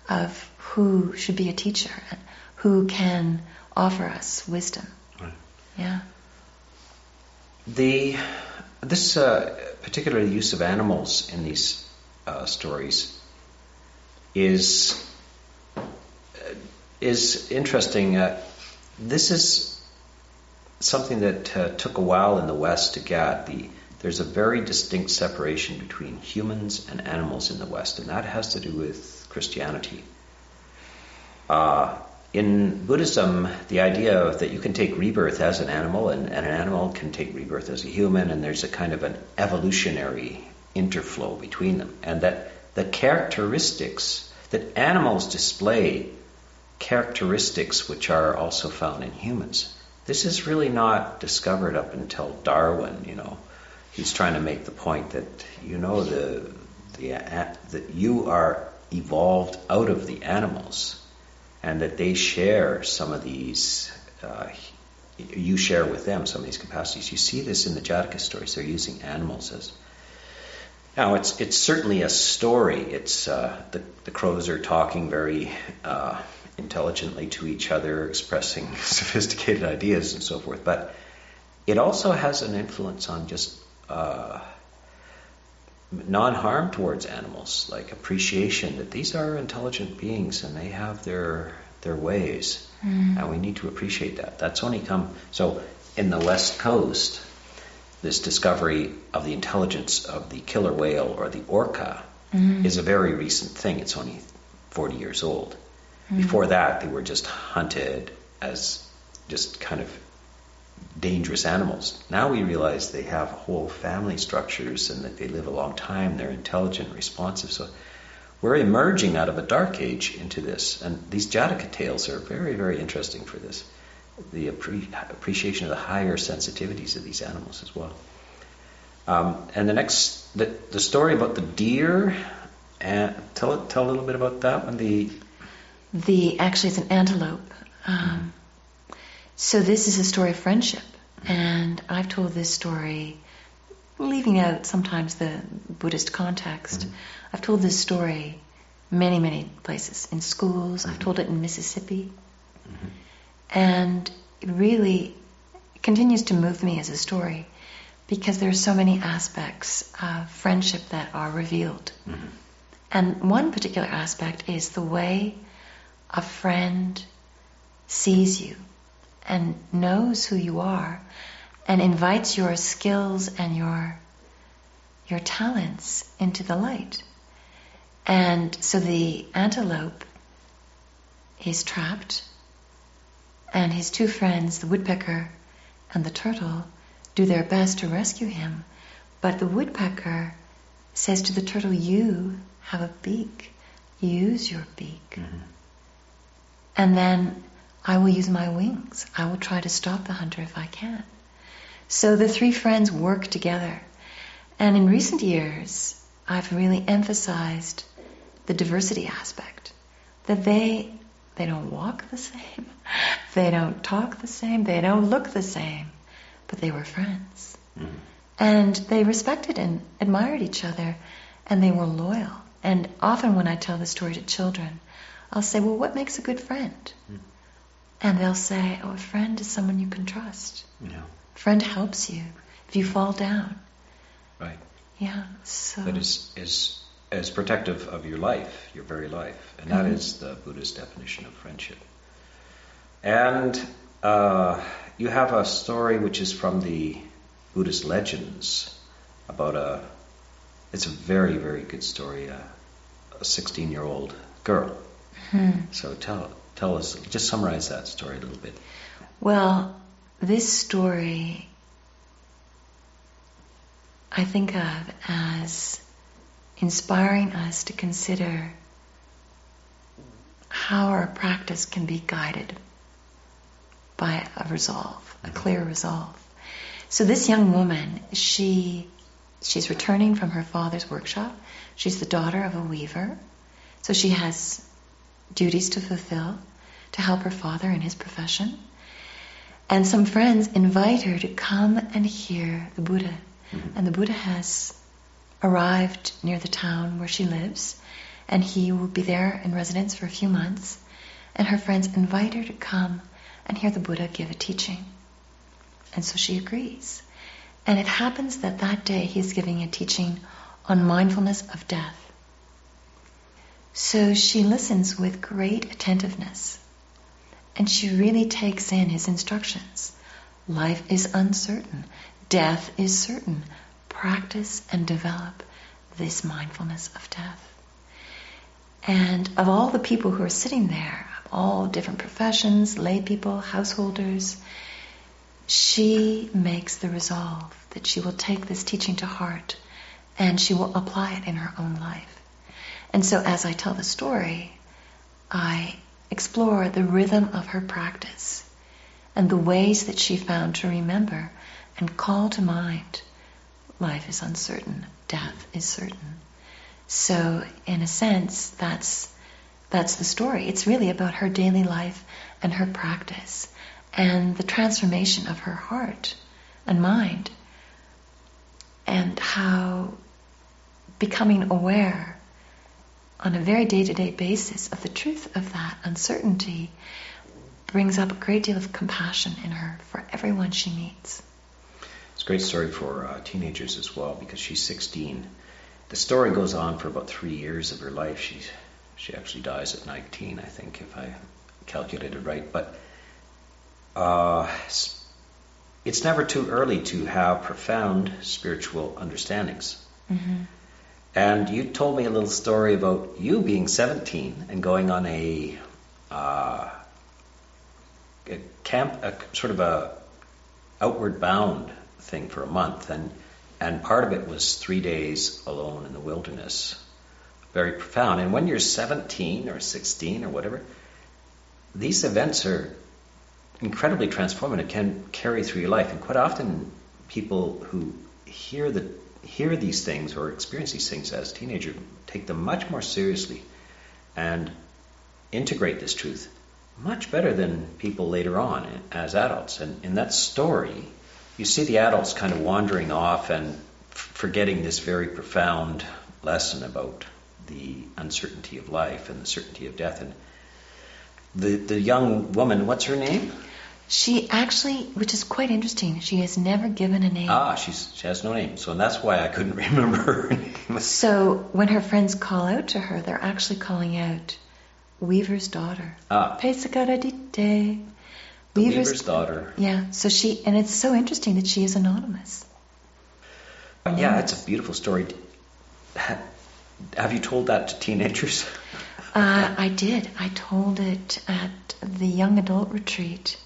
of 0.10 0.50
who 0.58 1.16
should 1.16 1.36
be 1.36 1.50
a 1.50 1.54
teacher 1.54 1.92
and 2.10 2.20
who 2.58 2.88
can 2.88 3.42
offer 3.78 4.06
us 4.06 4.48
wisdom. 4.48 4.88
Right. 5.22 5.34
Yeah. 5.78 6.00
The 7.68 8.18
this 8.82 9.16
uh, 9.16 9.58
particular 9.84 10.20
use 10.20 10.54
of 10.54 10.62
animals 10.62 11.32
in 11.34 11.46
these 11.46 11.88
uh, 12.28 12.46
stories 12.46 13.18
is 14.36 15.10
uh, 15.78 15.82
is 17.00 17.52
interesting. 17.52 18.18
Uh, 18.18 18.42
this 19.00 19.32
is 19.32 19.82
something 20.80 21.22
that 21.22 21.56
uh, 21.56 21.70
took 21.70 21.98
a 21.98 22.02
while 22.02 22.40
in 22.40 22.48
the 22.48 22.54
West 22.54 22.96
to 22.96 23.00
get 23.00 23.46
the 23.48 23.70
there's 24.04 24.20
a 24.20 24.26
very 24.26 24.60
distinct 24.60 25.10
separation 25.10 25.80
between 25.80 26.18
humans 26.18 26.90
and 26.92 27.08
animals 27.08 27.52
in 27.52 27.58
the 27.58 27.66
West, 27.66 28.00
and 28.00 28.10
that 28.10 28.26
has 28.26 28.50
to 28.50 28.60
do 28.60 28.70
with 28.70 29.26
Christianity. 29.30 30.04
Uh, 31.50 31.98
in 32.34 32.86
Buddhism, 32.86 33.48
the 33.70 33.80
idea 33.80 34.36
that 34.36 34.52
you 34.52 34.60
can 34.60 34.74
take 34.74 34.98
rebirth 34.98 35.40
as 35.40 35.62
an 35.62 35.70
animal 35.70 36.10
and, 36.10 36.28
and, 36.28 36.46
an 36.46 36.52
animal 36.52 36.90
can 36.90 37.14
take 37.14 37.34
rebirth 37.34 37.70
as 37.70 37.86
a 37.86 37.88
human, 37.88 38.30
and 38.30 38.44
there's 38.44 38.66
a 38.66 38.68
kind 38.68 38.92
of 38.92 39.04
an 39.04 39.16
evolutionary 39.38 40.46
interflow 40.76 41.40
between 41.40 41.78
them, 41.78 41.96
and 42.04 42.22
that 42.22 42.52
the 42.76 42.84
characteristics 42.84 44.30
that 44.50 44.78
animals 44.78 45.32
display 45.32 46.10
characteristics 46.78 47.88
which 47.88 48.10
are 48.10 48.36
also 48.36 48.68
found 48.68 49.02
in 49.02 49.14
humans. 49.14 49.74
This 50.06 50.26
is 50.26 50.46
really 50.46 50.68
not 50.68 51.22
discovered 51.22 51.78
up 51.78 51.94
until 51.94 52.32
Darwin, 52.44 53.06
you 53.08 53.16
know 53.16 53.38
he's 53.94 54.14
trying 54.14 54.34
to 54.34 54.40
make 54.40 54.66
the 54.66 54.72
point 54.72 55.12
that 55.12 55.46
you 55.66 55.78
know 55.78 56.04
the 56.04 56.52
the 56.98 57.10
that 57.10 57.92
you 57.94 58.30
are 58.30 58.68
evolved 58.92 59.58
out 59.70 59.90
of 59.90 60.06
the 60.06 60.24
animals, 60.24 61.02
and 61.62 61.82
that 61.82 61.98
they 61.98 62.14
share 62.14 62.84
some 62.84 63.14
of 63.14 63.24
these. 63.24 63.92
Uh, 64.22 64.48
you 65.18 65.58
share 65.58 65.86
with 65.86 66.06
them 66.06 66.26
some 66.26 66.42
of 66.42 66.46
these 66.46 66.58
capacities. 66.58 67.12
You 67.12 67.18
see 67.18 67.42
this 67.42 67.68
in 67.68 67.76
the 67.76 67.82
Jataka 67.82 68.20
stories. 68.20 68.56
They're 68.56 68.64
using 68.64 69.04
animals 69.04 69.54
as 69.54 69.72
now, 70.96 71.16
it's 71.16 71.42
it's 71.42 71.58
certainly 71.58 72.04
a 72.04 72.10
story. 72.10 72.82
It's 72.82 73.28
uh, 73.28 73.60
the 73.72 73.82
the 74.04 74.12
crows 74.12 74.48
are 74.48 74.60
talking 74.60 75.10
very 75.10 75.52
uh, 75.84 76.22
intelligently 76.58 77.28
to 77.28 77.48
each 77.48 77.72
other, 77.72 78.08
expressing 78.08 78.76
sophisticated 78.76 79.64
ideas 79.64 80.14
and 80.14 80.22
so 80.22 80.40
forth. 80.40 80.64
But 80.64 80.94
it 81.66 81.80
also 81.80 82.12
has 82.12 82.44
an 82.44 82.54
influence 82.54 83.10
on 83.10 83.28
just 83.28 83.60
uh, 83.90 84.40
non-harm 85.92 86.72
towards 86.72 87.06
animals, 87.06 87.70
like 87.72 87.92
appreciation 87.92 88.78
that 88.78 88.92
these 88.92 89.16
are 89.16 89.38
intelligent 89.38 89.98
beings 90.00 90.44
and 90.44 90.56
they 90.56 90.70
have 90.70 91.04
their 91.04 91.56
their 91.82 91.96
ways, 91.96 92.66
mm. 92.82 93.18
and 93.18 93.30
we 93.30 93.38
need 93.38 93.58
to 93.58 93.68
appreciate 93.68 94.18
that. 94.18 94.40
That's 94.40 94.64
only 94.64 94.80
come 94.80 95.14
so 95.32 95.62
in 95.98 96.10
the 96.10 96.20
West 96.20 96.60
Coast 96.60 97.22
this 98.04 98.20
discovery 98.20 98.92
of 99.14 99.26
the 99.26 99.34
intelligence 99.34 100.06
of 100.06 100.30
the 100.30 100.40
killer 100.42 100.74
whale 100.74 101.16
or 101.18 101.30
the 101.30 101.42
orca 101.48 102.04
mm-hmm. 102.34 102.66
is 102.66 102.78
a 102.78 102.82
very 102.82 103.14
recent 103.14 103.52
thing. 103.52 103.80
It's 103.80 103.98
only 103.98 104.20
40 104.72 104.98
years 104.98 105.24
old. 105.24 105.54
Mm-hmm. 105.54 106.18
Before 106.18 106.48
that, 106.48 106.82
they 106.82 106.88
were 106.88 107.02
just 107.02 107.26
hunted 107.26 108.12
as 108.42 108.86
just 109.30 109.60
kind 109.62 109.82
of 109.82 109.90
dangerous 111.00 111.46
animals. 111.46 112.04
Now 112.10 112.30
we 112.30 112.44
realize 112.44 112.92
they 112.92 113.04
have 113.04 113.30
whole 113.30 113.70
family 113.70 114.18
structures 114.18 114.90
and 114.90 115.04
that 115.06 115.18
they 115.18 115.28
live 115.28 115.48
a 115.48 115.52
long 115.52 115.76
time. 115.76 116.18
They're 116.18 116.30
intelligent, 116.30 116.94
responsive. 116.96 117.52
So 117.52 117.68
we're 118.42 118.56
emerging 118.56 119.18
out 119.18 119.30
of 119.30 119.38
a 119.38 119.42
dark 119.42 119.82
age 119.82 120.16
into 120.16 120.42
this. 120.42 120.82
And 120.82 121.10
these 121.10 121.28
Jataka 121.28 121.72
tales 121.72 122.10
are 122.10 122.20
very, 122.20 122.56
very 122.56 122.80
interesting 122.80 123.24
for 123.24 123.38
this 123.38 123.64
the 124.32 124.50
appre- 124.50 125.12
appreciation 125.12 125.66
of 125.66 125.70
the 125.72 125.76
higher 125.76 126.18
sensitivities 126.18 126.96
of 126.96 127.04
these 127.04 127.22
animals 127.22 127.64
as 127.64 127.76
well. 127.76 127.94
Um, 129.08 129.48
and 129.56 129.68
the 129.68 129.74
next, 129.74 130.38
the, 130.38 130.46
the 130.72 130.80
story 130.80 131.14
about 131.14 131.36
the 131.36 131.42
deer, 131.42 132.16
uh, 132.82 133.14
tell 133.34 133.66
tell 133.66 133.86
a 133.86 133.90
little 133.90 134.06
bit 134.06 134.16
about 134.16 134.42
that 134.42 134.66
one. 134.66 134.78
The 134.78 135.10
the 135.94 136.40
actually 136.40 136.70
it's 136.70 136.78
an 136.78 136.88
antelope. 136.90 137.54
Um, 137.86 138.34
so 139.36 139.62
this 139.62 139.88
is 139.88 140.00
a 140.00 140.04
story 140.04 140.32
of 140.32 140.36
friendship, 140.36 140.84
and 141.26 141.82
I've 141.90 142.10
told 142.10 142.34
this 142.34 142.54
story, 142.54 143.18
leaving 143.98 144.40
out 144.40 144.66
sometimes 144.66 145.16
the 145.16 145.42
Buddhist 145.70 146.12
context. 146.14 146.82
Mm-hmm. 146.82 146.96
I've 147.34 147.42
told 147.42 147.62
this 147.62 147.80
story 147.80 148.40
many 148.92 149.20
many 149.20 149.50
places 149.64 150.08
in 150.12 150.22
schools. 150.22 150.86
I've 150.86 151.00
told 151.00 151.20
it 151.20 151.28
in 151.28 151.42
Mississippi. 151.42 152.12
Mm-hmm. 152.68 152.88
And 153.50 154.12
it 154.42 154.50
really 154.50 155.16
continues 155.82 156.24
to 156.24 156.34
move 156.34 156.64
me 156.64 156.80
as 156.80 156.90
a 156.90 156.98
story 156.98 157.46
because 158.08 158.40
there 158.40 158.50
are 158.50 158.54
so 158.54 158.74
many 158.74 159.00
aspects 159.00 159.92
of 160.02 160.30
friendship 160.30 160.82
that 160.90 161.10
are 161.14 161.32
revealed. 161.32 161.92
Mm-hmm. 162.08 162.28
And 162.92 163.30
one 163.30 163.52
particular 163.52 163.88
aspect 163.88 164.48
is 164.48 164.70
the 164.70 164.82
way 164.82 165.36
a 166.10 166.22
friend 166.22 167.04
sees 167.88 168.40
you 168.40 168.56
and 169.28 169.56
knows 169.72 170.26
who 170.26 170.36
you 170.36 170.60
are 170.60 171.02
and 171.68 171.82
invites 171.82 172.38
your 172.38 172.56
skills 172.56 173.40
and 173.40 173.56
your 173.56 174.00
your 175.08 175.20
talents 175.20 176.10
into 176.20 176.44
the 176.44 176.56
light. 176.56 177.04
And 178.06 178.56
so 178.64 178.80
the 178.80 179.26
antelope 179.34 180.04
is 181.46 181.64
trapped 181.64 182.24
and 183.54 183.72
his 183.72 183.92
two 183.92 184.08
friends, 184.08 184.60
the 184.60 184.68
woodpecker 184.68 185.30
and 185.94 186.04
the 186.04 186.10
turtle, 186.10 186.66
do 187.16 187.26
their 187.26 187.44
best 187.44 187.80
to 187.80 187.88
rescue 187.88 188.28
him. 188.28 188.66
But 189.22 189.40
the 189.40 189.48
woodpecker 189.48 190.34
says 190.96 191.24
to 191.24 191.34
the 191.34 191.42
turtle, 191.42 191.72
You 191.72 192.40
have 192.62 192.82
a 192.82 192.90
beak. 193.04 193.54
Use 194.00 194.52
your 194.52 194.66
beak. 194.76 195.12
Mm-hmm. 195.12 195.38
And 196.76 196.98
then 196.98 197.44
I 197.86 197.98
will 197.98 198.10
use 198.10 198.30
my 198.30 198.50
wings. 198.50 199.06
I 199.18 199.26
will 199.26 199.38
try 199.38 199.60
to 199.60 199.70
stop 199.70 200.06
the 200.06 200.14
hunter 200.14 200.42
if 200.42 200.58
I 200.58 200.68
can. 200.68 201.04
So 201.90 202.16
the 202.16 202.30
three 202.30 202.52
friends 202.52 202.92
work 202.92 203.28
together. 203.28 203.82
And 204.58 204.78
in 204.78 204.90
recent 204.90 205.22
years, 205.22 206.02
I've 206.28 206.54
really 206.54 206.84
emphasized 206.88 207.84
the 208.46 208.54
diversity 208.54 209.08
aspect. 209.08 209.74
That 210.28 210.46
they 210.46 210.94
they 211.36 211.46
don't 211.46 211.72
walk 211.72 212.10
the 212.10 212.18
same. 212.18 212.66
They 213.34 213.50
don't 213.50 213.84
talk 213.84 214.22
the 214.22 214.28
same. 214.28 214.64
They 214.64 214.80
don't 214.80 215.10
look 215.10 215.30
the 215.30 215.42
same. 215.42 215.88
But 216.48 216.62
they 216.62 216.70
were 216.70 216.84
friends. 216.84 217.58
Mm. 217.80 217.88
And 218.38 218.76
they 218.76 219.04
respected 219.04 219.58
and 219.58 219.82
admired 220.00 220.44
each 220.44 220.64
other. 220.64 220.96
And 221.48 221.64
they 221.64 221.72
were 221.72 221.88
loyal. 221.88 222.36
And 222.64 222.88
often 223.02 223.34
when 223.34 223.48
I 223.48 223.56
tell 223.56 223.80
the 223.80 223.88
story 223.88 224.14
to 224.14 224.22
children, 224.22 224.80
I'll 225.32 225.42
say, 225.42 225.60
Well, 225.60 225.76
what 225.78 225.96
makes 225.96 226.20
a 226.20 226.22
good 226.22 226.40
friend? 226.40 226.94
Mm. 227.12 227.18
And 228.04 228.20
they'll 228.20 228.36
say, 228.36 228.80
Oh, 228.84 228.92
a 228.92 228.98
friend 228.98 229.40
is 229.40 229.48
someone 229.48 229.80
you 229.80 229.88
can 229.88 230.06
trust. 230.06 230.66
Yeah. 230.82 231.02
A 231.36 231.40
friend 231.40 231.62
helps 231.62 232.10
you 232.10 232.24
if 232.68 232.76
you 232.76 232.86
fall 232.86 233.14
down. 233.14 233.60
Right. 234.40 234.60
Yeah. 235.00 235.24
So 235.44 235.82
that 235.84 235.98
is 235.98 236.32
is 236.36 236.84
as 237.14 237.30
protective 237.30 237.88
of 237.88 238.06
your 238.06 238.18
life, 238.18 238.70
your 238.74 238.84
very 238.84 239.08
life. 239.08 239.56
And 239.60 239.72
that 239.72 239.86
mm-hmm. 239.86 239.94
is 239.94 240.20
the 240.20 240.36
Buddhist 240.44 240.76
definition 240.76 241.26
of 241.26 241.34
friendship. 241.34 241.78
And 243.04 243.60
uh, 244.02 244.62
you 244.98 245.10
have 245.10 245.34
a 245.34 245.46
story 245.46 246.00
which 246.00 246.20
is 246.20 246.32
from 246.32 246.62
the 246.62 246.98
Buddhist 247.54 247.86
legends 247.86 248.76
about 249.30 249.56
a, 249.56 249.84
it's 250.72 250.88
a 250.88 250.90
very, 250.90 251.38
very 251.38 251.62
good 251.62 251.84
story, 251.84 252.28
a 252.28 252.44
16 253.22 253.72
year 253.72 253.84
old 253.84 254.16
girl. 254.44 254.76
Mm-hmm. 255.32 255.72
So 255.72 255.94
tell, 255.94 256.32
tell 256.64 256.78
us, 256.78 256.96
just 257.10 257.28
summarize 257.28 257.68
that 257.68 257.90
story 257.90 258.16
a 258.16 258.20
little 258.22 258.38
bit. 258.38 258.58
Well, 259.20 259.76
this 260.22 260.48
story 260.48 261.50
I 264.10 264.24
think 264.24 264.56
of 264.56 264.94
as 265.06 265.82
inspiring 266.60 267.34
us 267.34 267.66
to 267.66 267.74
consider 267.74 268.54
how 270.48 270.88
our 270.88 271.08
practice 271.08 271.66
can 271.66 271.86
be 271.86 272.02
guided 272.08 272.56
by 273.98 274.26
a 274.38 274.48
resolve, 274.48 275.18
a 275.26 275.32
clear 275.32 275.62
resolve. 275.62 276.16
So 276.88 277.04
this 277.04 277.28
young 277.28 277.52
woman, 277.52 278.00
she 278.14 278.88
she's 279.42 279.70
returning 279.70 280.16
from 280.16 280.30
her 280.30 280.44
father's 280.44 280.90
workshop. 280.90 281.36
She's 281.76 282.00
the 282.00 282.06
daughter 282.06 282.42
of 282.42 282.56
a 282.56 282.62
weaver. 282.62 283.18
So 283.82 283.92
she 283.92 284.10
has 284.10 284.66
duties 285.36 285.72
to 285.72 285.82
fulfill 285.82 286.38
to 286.94 287.02
help 287.02 287.22
her 287.22 287.32
father 287.32 287.70
in 287.70 287.82
his 287.82 287.96
profession. 287.96 288.58
And 289.70 289.86
some 289.88 290.06
friends 290.06 290.48
invite 290.48 291.04
her 291.04 291.18
to 291.18 291.28
come 291.28 291.78
and 291.78 292.06
hear 292.06 292.70
the 292.76 292.82
Buddha. 292.82 293.14
Mm-hmm. 293.52 293.78
And 293.78 293.88
the 293.88 293.92
Buddha 293.92 294.14
has 294.14 294.74
arrived 295.42 296.12
near 296.24 296.40
the 296.40 296.48
town 296.48 297.00
where 297.00 297.08
she 297.08 297.26
lives, 297.26 297.80
and 298.28 298.44
he 298.44 298.72
will 298.72 298.88
be 298.88 299.02
there 299.02 299.42
in 299.44 299.54
residence 299.54 299.96
for 299.96 300.06
a 300.06 300.10
few 300.10 300.30
months. 300.30 300.80
And 301.36 301.48
her 301.48 301.58
friends 301.58 301.96
invite 301.96 302.36
her 302.36 302.44
to 302.44 302.54
come 302.54 303.02
and 303.46 303.58
hear 303.58 303.72
the 303.72 303.80
Buddha 303.80 304.08
give 304.12 304.32
a 304.32 304.36
teaching. 304.36 304.86
And 305.96 306.06
so 306.06 306.18
she 306.18 306.38
agrees. 306.38 307.02
And 307.66 307.80
it 307.80 307.88
happens 307.88 308.38
that 308.42 308.60
that 308.60 308.86
day 308.86 309.06
he 309.06 309.20
is 309.20 309.34
giving 309.34 309.62
a 309.62 309.68
teaching 309.68 310.20
on 310.66 310.86
mindfulness 310.86 311.42
of 311.54 311.68
death. 311.68 312.00
So 313.74 314.14
she 314.14 314.44
listens 314.44 315.00
with 315.00 315.22
great 315.22 315.66
attentiveness. 315.66 316.60
And 317.56 317.70
she 317.70 317.90
really 317.90 318.26
takes 318.28 318.72
in 318.72 318.90
his 318.90 319.08
instructions. 319.08 319.92
Life 320.48 320.92
is 320.92 321.14
uncertain. 321.14 321.86
Death 322.30 322.72
is 322.80 322.98
certain 322.98 323.44
practice 323.90 324.66
and 324.72 324.86
develop 324.88 325.44
this 325.98 326.24
mindfulness 326.24 326.90
of 326.96 327.10
death. 327.10 327.54
And 328.86 329.30
of 329.38 329.48
all 329.48 329.70
the 329.70 329.80
people 329.80 330.12
who 330.12 330.24
are 330.24 330.30
sitting 330.30 330.68
there, 330.68 331.08
all 331.32 331.68
different 331.68 332.00
professions, 332.00 332.78
lay 332.78 333.02
people, 333.02 333.40
householders, 333.40 334.38
she 335.48 336.30
makes 336.34 336.78
the 336.78 336.90
resolve 336.90 337.54
that 337.72 337.88
she 337.88 338.00
will 338.02 338.14
take 338.14 338.46
this 338.46 338.64
teaching 338.64 338.96
to 338.98 339.06
heart 339.06 339.56
and 340.18 340.40
she 340.40 340.54
will 340.54 340.76
apply 340.76 341.14
it 341.14 341.28
in 341.28 341.36
her 341.36 341.54
own 341.58 341.76
life. 341.76 342.22
And 342.92 343.06
so 343.06 343.20
as 343.20 343.46
I 343.46 343.54
tell 343.54 343.74
the 343.74 343.84
story, 343.84 344.58
I 345.32 345.76
explore 346.14 346.70
the 346.70 346.84
rhythm 346.84 347.28
of 347.34 347.48
her 347.48 347.60
practice 347.60 348.48
and 349.16 349.28
the 349.32 349.36
ways 349.52 349.88
that 349.88 349.98
she 349.98 350.16
found 350.16 350.54
to 350.54 350.68
remember 350.68 351.32
and 351.80 351.98
call 351.98 352.30
to 352.30 352.40
mind 352.40 353.02
life 353.80 354.08
is 354.08 354.22
uncertain, 354.22 354.86
death 355.08 355.48
is 355.54 355.66
certain. 355.66 356.20
So, 356.86 357.44
in 357.66 357.82
a 357.82 357.88
sense, 357.88 358.50
that's 358.50 359.12
that's 359.72 359.96
the 359.96 360.04
story. 360.04 360.48
It's 360.48 360.68
really 360.68 360.92
about 360.92 361.16
her 361.16 361.30
daily 361.30 361.64
life 361.64 362.06
and 362.44 362.54
her 362.54 362.68
practice 362.68 363.52
and 363.92 364.38
the 364.38 364.44
transformation 364.44 365.28
of 365.28 365.40
her 365.40 365.56
heart 365.56 366.16
and 366.68 366.80
mind 366.80 367.32
and 368.86 369.18
how 369.18 369.94
becoming 371.00 371.50
aware 371.50 372.20
on 373.24 373.36
a 373.36 373.40
very 373.40 373.66
day 373.66 373.84
to 373.84 373.94
day 373.94 374.12
basis 374.12 374.72
of 374.72 374.82
the 374.84 374.90
truth 374.90 375.36
of 375.36 375.54
that 375.54 375.78
uncertainty 375.84 376.70
brings 377.68 377.98
up 377.98 378.12
a 378.12 378.16
great 378.16 378.44
deal 378.44 378.58
of 378.58 378.72
compassion 378.74 379.32
in 379.44 379.52
her 379.52 379.80
for 379.86 380.06
everyone 380.12 380.52
she 380.52 380.70
meets. 380.70 381.24
It's 382.14 382.24
a 382.24 382.26
great 382.26 382.42
story 382.42 382.70
for 382.70 383.06
uh, 383.06 383.22
teenagers 383.24 383.78
as 383.78 383.96
well 383.96 384.16
because 384.20 384.40
she's 384.40 384.62
16. 384.62 385.26
The 385.90 385.96
story 385.96 386.32
goes 386.32 386.54
on 386.54 386.78
for 386.78 386.90
about 386.90 387.08
three 387.08 387.36
years 387.36 387.72
of 387.72 387.80
her 387.80 387.92
life. 387.92 388.20
She 388.20 388.42
she 388.96 389.16
actually 389.16 389.42
dies 389.42 389.74
at 389.74 389.88
19, 389.88 390.40
I 390.40 390.44
think, 390.44 390.82
if 390.82 390.96
I 390.96 391.14
calculated 391.66 392.26
right. 392.26 392.52
But 392.52 392.76
uh, 393.96 394.48
it's 395.84 396.04
never 396.04 396.24
too 396.24 396.48
early 396.50 396.82
to 396.84 397.06
have 397.06 397.44
profound 397.44 398.12
spiritual 398.22 398.96
understandings. 398.98 399.84
Mm-hmm. 400.12 400.44
And 401.16 401.50
you 401.50 401.66
told 401.66 401.96
me 401.98 402.06
a 402.06 402.10
little 402.10 402.30
story 402.30 402.74
about 402.74 403.16
you 403.20 403.42
being 403.42 403.68
17 403.68 404.46
and 404.50 404.64
going 404.64 404.90
on 404.90 405.06
a, 405.06 405.58
uh, 406.10 406.70
a 408.28 408.40
camp, 408.64 409.04
a 409.04 409.16
sort 409.34 409.52
of 409.52 409.60
a 409.60 409.96
outward 410.82 411.20
bound 411.20 411.72
thing 412.00 412.30
for 412.30 412.44
a 412.44 412.48
month, 412.48 412.90
and 412.90 413.12
and 413.64 413.82
part 413.82 414.04
of 414.04 414.12
it 414.12 414.28
was 414.28 414.56
three 414.56 414.82
days 414.82 415.42
alone 415.48 415.86
in 415.86 415.94
the 415.94 416.00
wilderness. 416.02 416.76
Very 417.54 417.72
profound. 417.74 418.20
And 418.20 418.34
when 418.34 418.48
you're 418.48 418.60
17 418.60 419.48
or 419.48 419.62
16 419.62 420.26
or 420.26 420.30
whatever, 420.30 420.62
these 421.74 422.04
events 422.04 422.46
are 422.46 422.76
incredibly 423.62 424.10
transformative, 424.10 424.68
can 424.68 425.06
carry 425.14 425.44
through 425.44 425.62
your 425.62 425.70
life. 425.70 425.92
And 425.92 426.02
quite 426.02 426.18
often, 426.18 426.72
people 427.08 427.60
who 427.70 427.94
hear 428.26 428.70
the 428.70 428.92
hear 429.24 429.56
these 429.56 429.84
things 429.84 430.16
or 430.16 430.32
experience 430.32 430.72
these 430.72 430.90
things 430.90 431.12
as 431.12 431.32
a 431.32 431.36
teenager, 431.36 431.74
take 432.08 432.28
them 432.28 432.44
much 432.44 432.70
more 432.70 432.82
seriously 432.82 433.42
and 434.16 434.52
integrate 435.32 435.80
this 435.80 435.94
truth 435.94 436.30
much 436.82 437.12
better 437.12 437.34
than 437.34 437.68
people 437.78 438.10
later 438.10 438.40
on 438.40 438.68
as 438.92 439.16
adults. 439.16 439.60
And 439.60 439.84
in 439.86 439.96
that 439.96 440.14
story, 440.14 440.84
you 441.38 441.46
see 441.46 441.64
the 441.64 441.80
adults 441.80 442.14
kind 442.14 442.34
of 442.34 442.42
wandering 442.42 442.92
off 442.92 443.30
and 443.30 443.60
forgetting 443.92 444.64
this 444.64 444.80
very 444.80 445.08
profound 445.08 445.86
lesson 446.24 446.64
about 446.64 447.06
the 447.48 447.76
uncertainty 447.98 448.58
of 448.58 448.70
life 448.70 449.10
and 449.10 449.22
the 449.22 449.26
certainty 449.26 449.68
of 449.68 449.78
death. 449.78 450.02
And 450.02 450.14
the, 451.36 451.56
the 451.58 451.80
young 451.80 452.32
woman, 452.34 452.66
what's 452.66 452.86
her 452.86 452.96
name? 452.96 453.32
She 453.94 454.28
actually, 454.28 454.86
which 454.96 455.14
is 455.14 455.24
quite 455.24 455.52
interesting, 455.52 456.00
she 456.00 456.16
has 456.18 456.36
never 456.36 456.68
given 456.68 457.04
a 457.04 457.12
name. 457.12 457.30
Ah, 457.30 457.54
she's, 457.54 457.94
she 457.94 458.08
has 458.08 458.24
no 458.24 458.34
name. 458.34 458.58
So 458.58 458.74
that's 458.74 459.04
why 459.04 459.20
I 459.24 459.28
couldn't 459.28 459.56
remember 459.68 459.98
her 459.98 460.30
name. 460.30 460.80
so 460.80 461.36
when 461.52 461.68
her 461.68 461.80
friends 461.80 462.16
call 462.16 462.48
out 462.48 462.70
to 462.70 462.80
her, 462.80 463.02
they're 463.02 463.24
actually 463.24 463.60
calling 463.60 463.96
out 463.96 464.36
Weaver's 465.00 465.48
daughter. 465.48 465.96
Ah. 466.10 466.40
Pesakaradhita. 466.42 467.86
Weaver's, 468.56 468.76
Weaver's 468.76 469.02
daughter. 469.04 469.54
Yeah, 469.58 469.92
so 469.92 470.10
she, 470.10 470.42
and 470.44 470.58
it's 470.58 470.74
so 470.74 470.96
interesting 470.96 471.36
that 471.36 471.46
she 471.46 471.64
is 471.64 471.76
anonymous. 471.76 472.44
Yeah, 473.86 474.20
it's 474.22 474.42
a 474.42 474.44
beautiful 474.44 474.74
story. 474.74 475.06
Have 475.96 477.14
you 477.14 477.20
told 477.20 477.48
that 477.48 477.68
to 477.68 477.80
teenagers? 477.80 478.44
Uh, 479.14 479.54
I 479.56 479.68
did. 479.70 480.10
I 480.20 480.30
told 480.30 480.80
it 480.80 481.20
at 481.28 481.76
the 481.84 482.08
young 482.08 482.40
adult 482.40 482.70
retreat 482.72 483.38